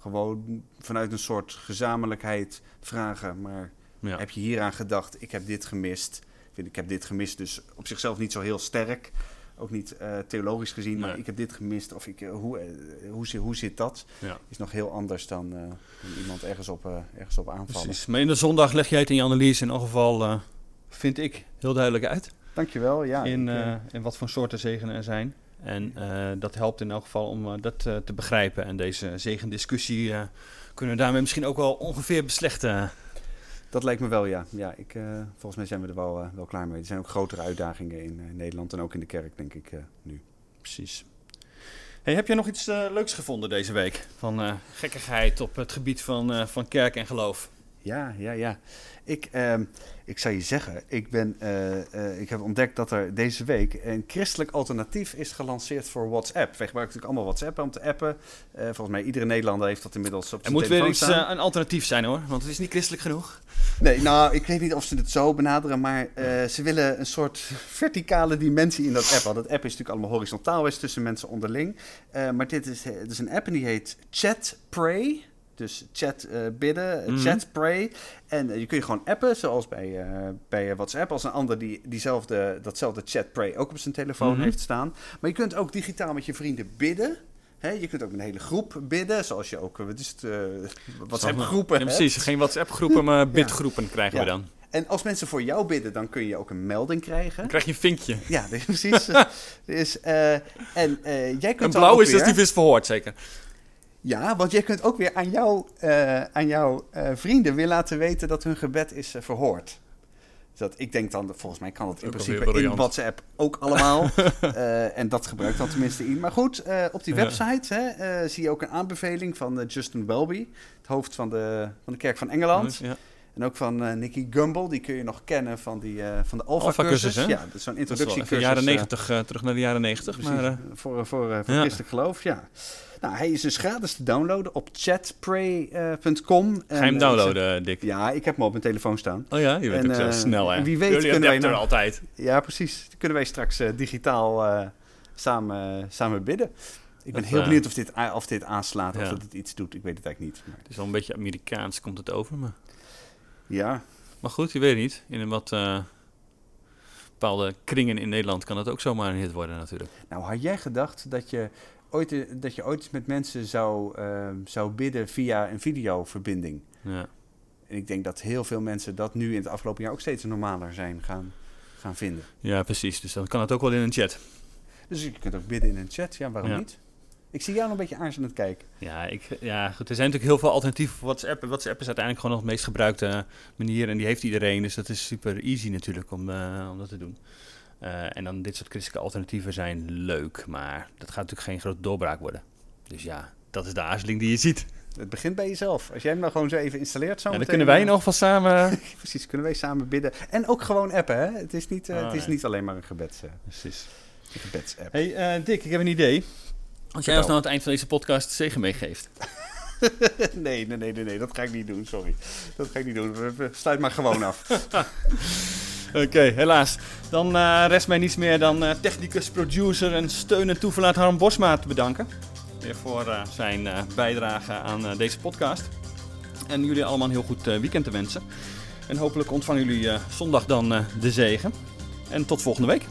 gewoon 0.02 0.62
vanuit 0.78 1.12
een 1.12 1.18
soort 1.18 1.52
gezamenlijkheid 1.52 2.62
vragen. 2.80 3.40
Maar 3.40 3.72
ja. 4.00 4.18
heb 4.18 4.30
je 4.30 4.40
hieraan 4.40 4.72
gedacht? 4.72 5.22
Ik 5.22 5.30
heb 5.30 5.46
dit 5.46 5.64
gemist. 5.64 6.20
Ik, 6.22 6.50
vind, 6.54 6.66
ik 6.66 6.76
heb 6.76 6.88
dit 6.88 7.04
gemist, 7.04 7.38
dus 7.38 7.60
op 7.74 7.86
zichzelf 7.86 8.18
niet 8.18 8.32
zo 8.32 8.40
heel 8.40 8.58
sterk. 8.58 9.12
Ook 9.56 9.70
niet 9.70 9.96
eh, 9.96 10.18
theologisch 10.26 10.72
gezien, 10.72 10.98
maar 10.98 11.18
ik 11.18 11.26
heb 11.26 11.36
dit 11.36 11.52
gemist. 11.52 11.92
Of 11.92 12.06
ik, 12.06 12.20
eh, 12.20 12.30
hoe, 12.30 12.58
eh, 12.58 12.66
hoe, 13.10 13.26
zi- 13.26 13.38
hoe 13.38 13.56
zit 13.56 13.76
dat? 13.76 14.04
Ja. 14.18 14.38
Is 14.48 14.56
nog 14.56 14.72
heel 14.72 14.92
anders 14.92 15.26
dan, 15.26 15.50
dan 15.50 15.78
iemand 16.18 16.42
ergens 16.42 16.68
op, 16.68 16.86
ergens 17.16 17.38
op 17.38 17.48
aanvallen. 17.48 17.86
Precies. 17.86 18.06
Maar 18.06 18.20
in 18.20 18.26
de 18.26 18.34
zondag 18.34 18.72
leg 18.72 18.88
jij 18.88 19.00
het 19.00 19.10
in 19.10 19.16
je 19.16 19.22
analyse 19.22 19.64
in 19.64 19.70
elk 19.70 19.80
geval, 19.80 20.40
vind 20.88 21.18
ik, 21.18 21.44
heel 21.58 21.72
duidelijk 21.74 22.04
uit. 22.04 22.34
Dankjewel. 22.54 23.04
Ja, 23.04 23.24
in, 23.24 23.48
ik, 23.48 23.92
in 23.92 24.02
wat 24.02 24.16
voor 24.16 24.28
soorten 24.28 24.58
zegenen 24.58 24.94
er 24.94 25.04
zijn. 25.04 25.34
En 25.62 25.92
eh, 25.94 26.30
dat 26.36 26.54
helpt 26.54 26.80
in 26.80 26.90
elk 26.90 27.02
geval 27.02 27.28
om 27.28 27.46
eh, 27.46 27.62
dat 27.62 27.86
eh, 27.86 27.96
te 27.96 28.12
begrijpen. 28.12 28.64
En 28.64 28.76
deze 28.76 29.18
zegendiscussie 29.18 30.14
kunnen 30.74 30.96
we 30.96 31.02
daarmee 31.02 31.20
misschien 31.20 31.46
ook 31.46 31.56
wel 31.56 31.72
ongeveer 31.72 32.24
beslechten. 32.24 32.90
dat 33.70 33.84
lijkt 33.84 34.00
me 34.00 34.08
wel, 34.08 34.24
ja. 34.24 34.46
ja 34.50 34.74
ik, 34.76 34.96
volgens 35.30 35.56
mij 35.56 35.66
zijn 35.66 35.80
we 35.80 35.88
er 35.88 35.94
wel, 35.94 36.30
wel 36.34 36.44
klaar 36.44 36.68
mee. 36.68 36.78
Er 36.78 36.86
zijn 36.86 36.98
ook 36.98 37.08
grotere 37.08 37.42
uitdagingen 37.42 38.02
in 38.02 38.36
Nederland 38.36 38.72
en 38.72 38.80
ook 38.80 38.94
in 38.94 39.00
de 39.00 39.06
kerk, 39.06 39.36
denk 39.36 39.54
ik, 39.54 39.72
nu. 40.02 40.20
Precies. 40.60 41.04
Hey, 42.02 42.14
heb 42.14 42.26
jij 42.26 42.36
nog 42.36 42.46
iets 42.46 42.66
leuks 42.66 43.14
gevonden 43.14 43.48
deze 43.48 43.72
week? 43.72 44.06
Van 44.16 44.58
gekkigheid 44.74 45.40
op 45.40 45.56
het 45.56 45.72
gebied 45.72 46.02
van, 46.02 46.48
van 46.48 46.68
kerk 46.68 46.96
en 46.96 47.06
geloof? 47.06 47.50
Ja, 47.82 48.14
ja, 48.18 48.32
ja. 48.32 48.58
Ik, 49.04 49.28
ehm, 49.30 49.64
ik 50.04 50.18
zou 50.18 50.34
je 50.34 50.40
zeggen, 50.40 50.82
ik, 50.86 51.10
ben, 51.10 51.36
eh, 51.38 51.94
eh, 51.94 52.20
ik 52.20 52.28
heb 52.28 52.40
ontdekt 52.40 52.76
dat 52.76 52.90
er 52.90 53.14
deze 53.14 53.44
week 53.44 53.80
een 53.84 54.04
christelijk 54.06 54.50
alternatief 54.50 55.12
is 55.12 55.32
gelanceerd 55.32 55.88
voor 55.88 56.10
WhatsApp. 56.10 56.56
Wij 56.56 56.66
gebruiken 56.66 56.80
natuurlijk 56.80 57.04
allemaal 57.04 57.24
WhatsApp 57.24 57.58
om 57.58 57.70
te 57.70 57.82
appen. 57.82 58.16
Eh, 58.52 58.64
volgens 58.64 58.88
mij 58.88 59.02
iedere 59.02 59.24
Nederlander 59.24 59.68
heeft 59.68 59.82
dat 59.82 59.94
inmiddels 59.94 60.32
op 60.32 60.32
Er 60.32 60.40
zijn 60.40 60.52
moet 60.52 60.68
weer 60.68 60.80
telefoon 60.80 61.10
iets, 61.10 61.30
een 61.30 61.38
alternatief 61.38 61.84
zijn 61.84 62.04
hoor, 62.04 62.22
want 62.28 62.42
het 62.42 62.50
is 62.50 62.58
niet 62.58 62.70
christelijk 62.70 63.02
genoeg. 63.02 63.40
Nee, 63.80 64.02
nou, 64.02 64.34
ik 64.34 64.46
weet 64.46 64.60
niet 64.60 64.74
of 64.74 64.84
ze 64.84 64.96
het 64.96 65.10
zo 65.10 65.34
benaderen, 65.34 65.80
maar 65.80 66.08
ze 66.48 66.62
willen 66.62 66.98
een 66.98 67.06
soort 67.06 67.38
verticale 67.66 68.36
dimensie 68.36 68.86
in 68.86 68.92
dat 68.92 69.12
app. 69.14 69.22
Want 69.22 69.36
dat 69.36 69.48
app 69.48 69.64
is 69.64 69.70
natuurlijk 69.70 69.90
allemaal 69.90 70.10
horizontaal 70.10 70.66
is 70.66 70.78
tussen 70.78 71.02
mensen 71.02 71.28
onderling. 71.28 71.76
Maar 72.12 72.48
dit 72.48 72.66
is, 72.66 72.84
het 72.84 73.10
is 73.10 73.18
een 73.18 73.30
app 73.30 73.46
en 73.46 73.52
die 73.52 73.64
heet 73.64 73.96
Chat 74.10 74.56
Pray. 74.68 75.24
Dus 75.54 75.84
chat 75.92 76.22
eh, 76.22 76.40
bidden, 76.58 77.04
Mhm. 77.12 77.18
chat 77.22 77.46
pray. 77.52 77.92
En 78.28 78.50
eh, 78.50 78.58
je 78.58 78.66
kun 78.66 78.76
je 78.76 78.82
gewoon 78.84 79.02
appen, 79.04 79.36
zoals 79.36 79.68
bij, 79.68 80.00
eh, 80.00 80.28
bij 80.48 80.74
WhatsApp. 80.76 81.12
Als 81.12 81.24
een 81.24 81.30
ander 81.30 81.58
die 81.58 81.80
diezelfde, 81.86 82.58
datzelfde 82.62 83.02
chat 83.04 83.32
pray 83.32 83.54
ook 83.56 83.70
op 83.70 83.78
zijn 83.78 83.94
telefoon 83.94 84.32
Mhm. 84.32 84.42
heeft 84.42 84.60
staan. 84.60 84.94
Maar 85.20 85.30
je 85.30 85.36
kunt 85.36 85.54
ook 85.54 85.72
digitaal 85.72 86.12
met 86.12 86.24
je 86.24 86.34
vrienden 86.34 86.70
bidden. 86.76 87.16
Hè, 87.58 87.70
je 87.70 87.86
kunt 87.86 88.02
ook 88.02 88.12
een 88.12 88.20
hele 88.20 88.38
groep 88.38 88.80
bidden, 88.82 89.24
zoals 89.24 89.50
je 89.50 89.58
ook, 89.58 89.76
wat 89.76 89.98
is 89.98 90.08
het, 90.20 90.32
WhatsApp 91.08 91.38
groepen 91.40 91.78
Ja, 91.78 91.84
precies, 91.84 92.16
geen 92.16 92.38
WhatsApp-groepen, 92.38 93.04
maar 93.04 93.30
bidgroepen 93.30 93.90
krijgen 93.90 94.18
Ja. 94.18 94.24
we 94.24 94.30
dan. 94.30 94.44
En 94.70 94.88
als 94.88 95.02
mensen 95.02 95.26
voor 95.26 95.42
jou 95.42 95.66
bidden, 95.66 95.92
dan 95.92 96.08
kun 96.08 96.26
je 96.26 96.36
ook 96.36 96.50
een 96.50 96.66
melding 96.66 97.00
krijgen. 97.00 97.36
Dan 97.36 97.46
krijg 97.46 97.64
je 97.64 97.70
een 97.70 97.76
vinkje. 97.76 98.16
Ja, 98.28 98.46
precies. 98.66 99.08
dus, 99.64 100.00
en 100.00 100.98
jij 101.38 101.54
kunt 101.54 101.60
Een 101.74 101.80
blauw 101.80 102.00
is 102.00 102.10
weer- 102.12 102.24
die 102.24 102.34
vis 102.34 102.50
verhoord, 102.50 102.86
zeker. 102.86 103.14
Ja, 104.04 104.36
want 104.36 104.50
jij 104.50 104.62
kunt 104.62 104.82
ook 104.82 104.96
weer 104.96 105.10
aan, 105.14 105.30
jou, 105.30 105.64
eh, 105.78 106.22
aan 106.22 106.46
jouw 106.46 106.86
eh, 106.90 107.10
vrienden 107.14 107.54
weer 107.54 107.66
laten 107.66 107.98
weten 107.98 108.28
dat 108.28 108.44
hun 108.44 108.56
gebed 108.56 108.92
is 108.92 109.14
eh, 109.14 109.22
verhoord. 109.22 109.80
Dus 110.50 110.60
dat, 110.60 110.74
ik 110.76 110.92
denk 110.92 111.10
dan, 111.10 111.32
volgens 111.36 111.60
mij 111.60 111.70
kan 111.70 111.86
dat 111.86 112.02
in 112.02 112.10
principe 112.10 112.62
in. 112.62 112.76
WhatsApp 112.76 113.22
ook 113.36 113.56
allemaal. 113.60 114.10
En 114.94 115.08
dat 115.08 115.26
gebruikt 115.26 115.58
dan 115.58 115.68
tenminste 115.68 116.06
in. 116.06 116.20
Maar 116.20 116.32
goed, 116.32 116.62
op 116.92 117.04
die 117.04 117.14
Ja. 117.14 117.22
website 117.22 117.74
hè, 117.74 118.28
zie 118.28 118.42
je 118.42 118.50
ook 118.50 118.62
een 118.62 118.68
aanbeveling 118.68 119.36
van 119.36 119.64
Justin 119.66 120.06
Welby, 120.06 120.46
het 120.78 120.86
hoofd 120.86 121.14
van 121.14 121.28
de, 121.30 121.68
van 121.84 121.92
de 121.92 121.98
Kerk 121.98 122.16
van 122.18 122.30
Engeland. 122.30 122.76
Ja. 122.76 122.96
En 123.34 123.44
ook 123.44 123.56
van 123.56 123.84
eh 123.84 123.92
Nicky 123.92 124.26
Gumbel, 124.30 124.68
die 124.68 124.80
kun 124.80 124.94
je 124.94 125.02
nog 125.02 125.20
kennen 125.24 125.58
van, 125.58 125.78
die, 125.80 126.02
eh, 126.02 126.20
van 126.24 126.38
de 126.38 126.44
Alpha-cursus, 126.44 127.14
hè? 127.16 127.22
ja, 127.22 127.28
dat 127.28 127.36
is 127.36 127.38
zo'n 127.38 127.48
Dat 127.52 127.62
is 127.62 127.64
wel 127.64 127.74
even 127.74 127.78
introductiecursus. 127.78 128.40
jaren 128.40 128.58
eh, 128.58 128.64
90, 128.64 129.10
eh, 129.10 129.18
terug 129.18 129.42
naar 129.42 129.54
de 129.54 129.60
jaren 129.60 129.80
90. 129.80 130.14
Precies, 130.16 130.34
Maar, 130.34 130.44
eh, 130.44 130.52
voor, 130.72 131.06
voor, 131.06 131.44
voor 131.44 131.54
ja. 131.54 131.60
christelijk 131.60 131.88
geloof, 131.88 132.22
ja. 132.22 132.48
Nou, 133.00 133.14
hij 133.16 133.30
is 133.30 133.40
dus 133.40 133.56
gratis 133.56 133.92
te 133.92 134.02
downloaden 134.02 134.54
op 134.54 134.68
chatpray.com. 134.72 136.62
ga 136.68 136.76
je 136.76 136.82
hem 136.82 136.98
downloaden, 136.98 137.62
Dick? 137.62 137.82
Ja, 137.82 138.10
ik 138.10 138.24
heb 138.24 138.36
hem 138.36 138.44
op 138.44 138.50
mijn 138.50 138.62
telefoon 138.62 138.98
staan. 138.98 139.26
Oh 139.28 139.40
ja, 139.40 139.56
je 139.56 139.70
bent 139.70 139.84
En, 139.84 139.90
ook 139.90 140.12
zo 140.12 140.18
snel, 140.18 140.48
hè? 140.50 140.62
wie 140.62 140.78
weet 140.78 140.92
Jullie 140.92 141.10
kunnen 141.10 141.28
wij 141.28 141.38
nou- 141.38 141.54
altijd. 141.54 142.02
Ja, 142.14 142.40
precies. 142.40 142.88
Kunnen 142.98 143.16
wij 143.18 143.26
straks 143.26 143.60
digitaal 143.76 144.62
samen, 145.14 145.86
samen 145.88 146.24
bidden. 146.24 146.50
Ik 147.04 147.12
ben 147.12 147.22
Dat, 147.22 147.30
heel 147.30 147.42
benieuwd 147.42 147.66
of 147.66 147.74
dit, 147.74 147.92
of 148.14 148.26
dit 148.26 148.44
aanslaat, 148.44 148.96
of 148.96 149.08
dat 149.08 149.22
het 149.22 149.34
iets 149.34 149.54
doet. 149.54 149.74
Ik 149.74 149.82
weet 149.82 149.96
het 149.96 150.06
eigenlijk 150.06 150.34
niet. 150.36 150.44
Maar, 150.46 150.56
Het 150.58 150.68
is 150.70 150.76
wel 150.76 150.84
een 150.84 150.90
beetje 150.92 151.14
Amerikaans, 151.14 151.80
komt 151.80 151.98
het 151.98 152.10
over. 152.12 152.36
Maar, 152.36 152.52
ja, 153.52 153.82
maar 154.20 154.30
goed, 154.30 154.52
je 154.52 154.58
weet 154.58 154.76
niet. 154.76 155.02
In 155.08 155.20
een 155.20 155.28
wat 155.28 155.52
eh, 155.52 155.78
bepaalde 157.12 157.54
kringen 157.64 157.98
in 157.98 158.08
Nederland 158.08 158.44
kan 158.44 158.56
het 158.56 158.68
ook 158.68 158.80
zomaar 158.80 159.10
een 159.10 159.20
hit 159.20 159.32
worden 159.32 159.56
natuurlijk. 159.56 159.90
nou 160.08 160.22
had 160.22 160.42
jij 160.42 160.58
gedacht 160.58 161.10
dat 161.10 161.30
je 161.30 161.48
ooit, 161.90 162.12
eh, 162.12 162.20
dat 162.34 162.54
je 162.54 162.64
ooit 162.64 162.78
eens 162.78 162.90
met 162.90 163.06
mensen 163.06 163.44
zou, 163.46 163.96
eh, 163.98 164.28
zou 164.44 164.70
bidden 164.70 165.08
via 165.08 165.50
een 165.50 165.60
videoverbinding? 165.60 166.60
Ja. 166.80 167.06
En 167.66 167.76
ik 167.76 167.86
denk 167.86 168.04
dat 168.04 168.20
heel 168.20 168.44
veel 168.44 168.60
mensen 168.60 168.94
dat 168.94 169.14
nu 169.14 169.30
in 169.30 169.36
het 169.36 169.46
afgelopen 169.46 169.82
jaar 169.82 169.92
ook 169.92 170.00
steeds 170.00 170.24
normaler 170.24 170.72
zijn 170.74 171.02
gaan, 171.02 171.32
gaan 171.78 171.94
vinden. 171.96 172.24
ja, 172.40 172.62
precies. 172.62 173.00
Dus 173.00 173.12
dan 173.12 173.26
kan 173.26 173.40
het 173.40 173.52
ook 173.52 173.60
wel 173.60 173.72
in 173.72 173.78
een 173.80 173.92
chat. 173.92 174.18
Dus 174.88 175.02
je 175.02 175.10
kunt 175.12 175.34
ook 175.34 175.46
bidden 175.46 175.68
in 175.70 175.76
een 175.76 175.90
chat, 175.90 176.16
ja, 176.16 176.30
waarom 176.30 176.50
Ja. 176.50 176.58
niet? 176.58 176.78
Ik 177.32 177.42
zie 177.42 177.54
jou 177.54 177.68
nog 177.68 177.78
een 177.78 177.86
beetje 177.86 178.04
aarzelend 178.04 178.32
kijken. 178.32 178.66
Ja, 178.78 179.06
ik, 179.06 179.28
ja, 179.40 179.70
goed. 179.70 179.88
Er 179.88 179.94
zijn 179.94 180.10
natuurlijk 180.10 180.32
heel 180.32 180.38
veel 180.38 180.50
alternatieven 180.50 180.96
voor 180.96 181.08
WhatsApp. 181.08 181.44
WhatsApp 181.44 181.80
is 181.80 181.86
uiteindelijk 181.86 182.24
gewoon 182.24 182.36
nog 182.36 182.44
de 182.46 182.52
meest 182.52 182.64
gebruikte 182.64 183.24
manier. 183.56 183.88
En 183.88 183.96
die 183.96 184.06
heeft 184.06 184.22
iedereen. 184.22 184.62
Dus 184.62 184.74
dat 184.74 184.88
is 184.88 185.06
super 185.06 185.42
easy 185.44 185.68
natuurlijk 185.68 186.10
om, 186.10 186.30
eh, 186.30 186.68
om 186.72 186.78
dat 186.78 186.88
te 186.88 186.98
doen. 186.98 187.16
Eh, 187.78 188.16
en 188.16 188.24
dan 188.24 188.42
dit 188.42 188.56
soort 188.56 188.68
christelijke 188.68 189.04
alternatieven 189.04 189.52
zijn 189.52 189.90
leuk. 189.90 190.44
Maar 190.46 190.88
dat 190.98 191.08
gaat 191.08 191.16
natuurlijk 191.16 191.42
geen 191.42 191.60
grote 191.60 191.80
doorbraak 191.80 192.20
worden. 192.20 192.42
Dus 192.86 193.02
ja, 193.02 193.32
dat 193.50 193.66
is 193.66 193.74
de 193.74 193.82
aarzeling 193.82 194.20
die 194.20 194.30
je 194.30 194.36
ziet. 194.36 194.66
Het 194.96 195.08
begint 195.08 195.34
bij 195.34 195.48
jezelf. 195.48 195.90
Als 195.92 196.02
jij 196.02 196.10
hem 196.10 196.20
nou 196.20 196.32
gewoon 196.32 196.48
zo 196.48 196.56
even 196.56 196.78
installeert, 196.78 197.20
zo 197.20 197.30
En 197.30 197.38
dan 197.38 197.46
kunnen 197.46 197.66
wij 197.66 197.80
eh, 197.80 197.86
nog 197.86 198.02
van 198.02 198.12
samen... 198.12 198.78
Precies, 198.98 199.26
kunnen 199.26 199.46
wij 199.46 199.56
samen 199.56 199.88
bidden. 199.88 200.12
En 200.30 200.48
ook 200.48 200.62
gewoon 200.62 200.92
appen, 200.92 201.16
hè? 201.16 201.38
Het 201.38 201.54
is 201.54 201.68
niet, 201.68 201.90
Oh, 201.90 202.04
het 202.04 202.14
is 202.14 202.26
nee. 202.26 202.34
niet 202.34 202.44
alleen 202.44 202.64
maar 202.64 202.76
een, 202.76 202.82
gebeds, 202.82 203.20
Precies. 203.44 203.86
een 204.34 204.40
gebedsapp. 204.40 204.92
Hey 204.92 205.42
Dick, 205.42 205.64
ik 205.64 205.70
heb 205.70 205.80
een 205.80 205.86
idee. 205.86 206.24
Als 206.92 207.04
jij 207.04 207.16
ons 207.16 207.26
nou 207.26 207.36
aan 207.36 207.42
het 207.42 207.50
eind 207.50 207.62
van 207.62 207.72
deze 207.72 207.86
podcast 207.86 208.30
zegen 208.30 208.60
meegeeft. 208.60 209.08
nee, 210.32 210.66
nee, 210.66 210.76
nee, 210.76 210.92
nee, 210.92 211.04
nee, 211.04 211.18
dat 211.18 211.30
ga 211.32 211.42
ik 211.42 211.52
niet 211.52 211.66
doen, 211.66 211.86
sorry. 211.86 212.14
Dat 212.56 212.68
ga 212.72 212.78
ik 212.78 212.84
niet 212.84 212.94
doen. 212.94 213.14
Sluit 213.52 213.80
maar 213.80 213.90
gewoon 213.90 214.22
af. 214.22 214.44
Oké, 216.04 216.20
helaas. 216.20 216.76
Dan 217.10 217.36
eh, 217.36 217.64
rest 217.68 217.88
mij 217.88 217.98
niets 217.98 218.16
meer 218.16 218.38
dan 218.38 218.64
eh, 218.64 218.70
technicus, 218.80 219.30
producer 219.30 219.94
en 219.94 220.10
steun 220.10 220.48
en 220.48 220.58
toeverlaat 220.58 220.94
Harm 220.94 221.18
Bosma 221.18 221.58
te 221.58 221.68
bedanken. 221.68 222.08
Weer 222.60 222.76
voor 222.76 223.08
eh, 223.08 223.22
zijn 223.34 223.68
bijdrage 223.94 224.52
aan 224.52 224.96
deze 224.96 225.18
podcast. 225.18 225.68
En 226.48 226.64
jullie 226.64 226.84
allemaal 226.84 227.06
een 227.06 227.12
heel 227.12 227.22
goed 227.22 227.42
weekend 227.44 227.84
te 227.84 227.90
wensen. 227.90 228.22
En 228.88 228.96
hopelijk 228.96 229.32
ontvangen 229.32 229.64
jullie 229.64 229.90
zondag 230.10 230.44
dan 230.44 230.68
de 231.00 231.10
zegen. 231.10 231.52
En 232.10 232.24
tot 232.24 232.42
volgende 232.42 232.68
week. 232.68 232.82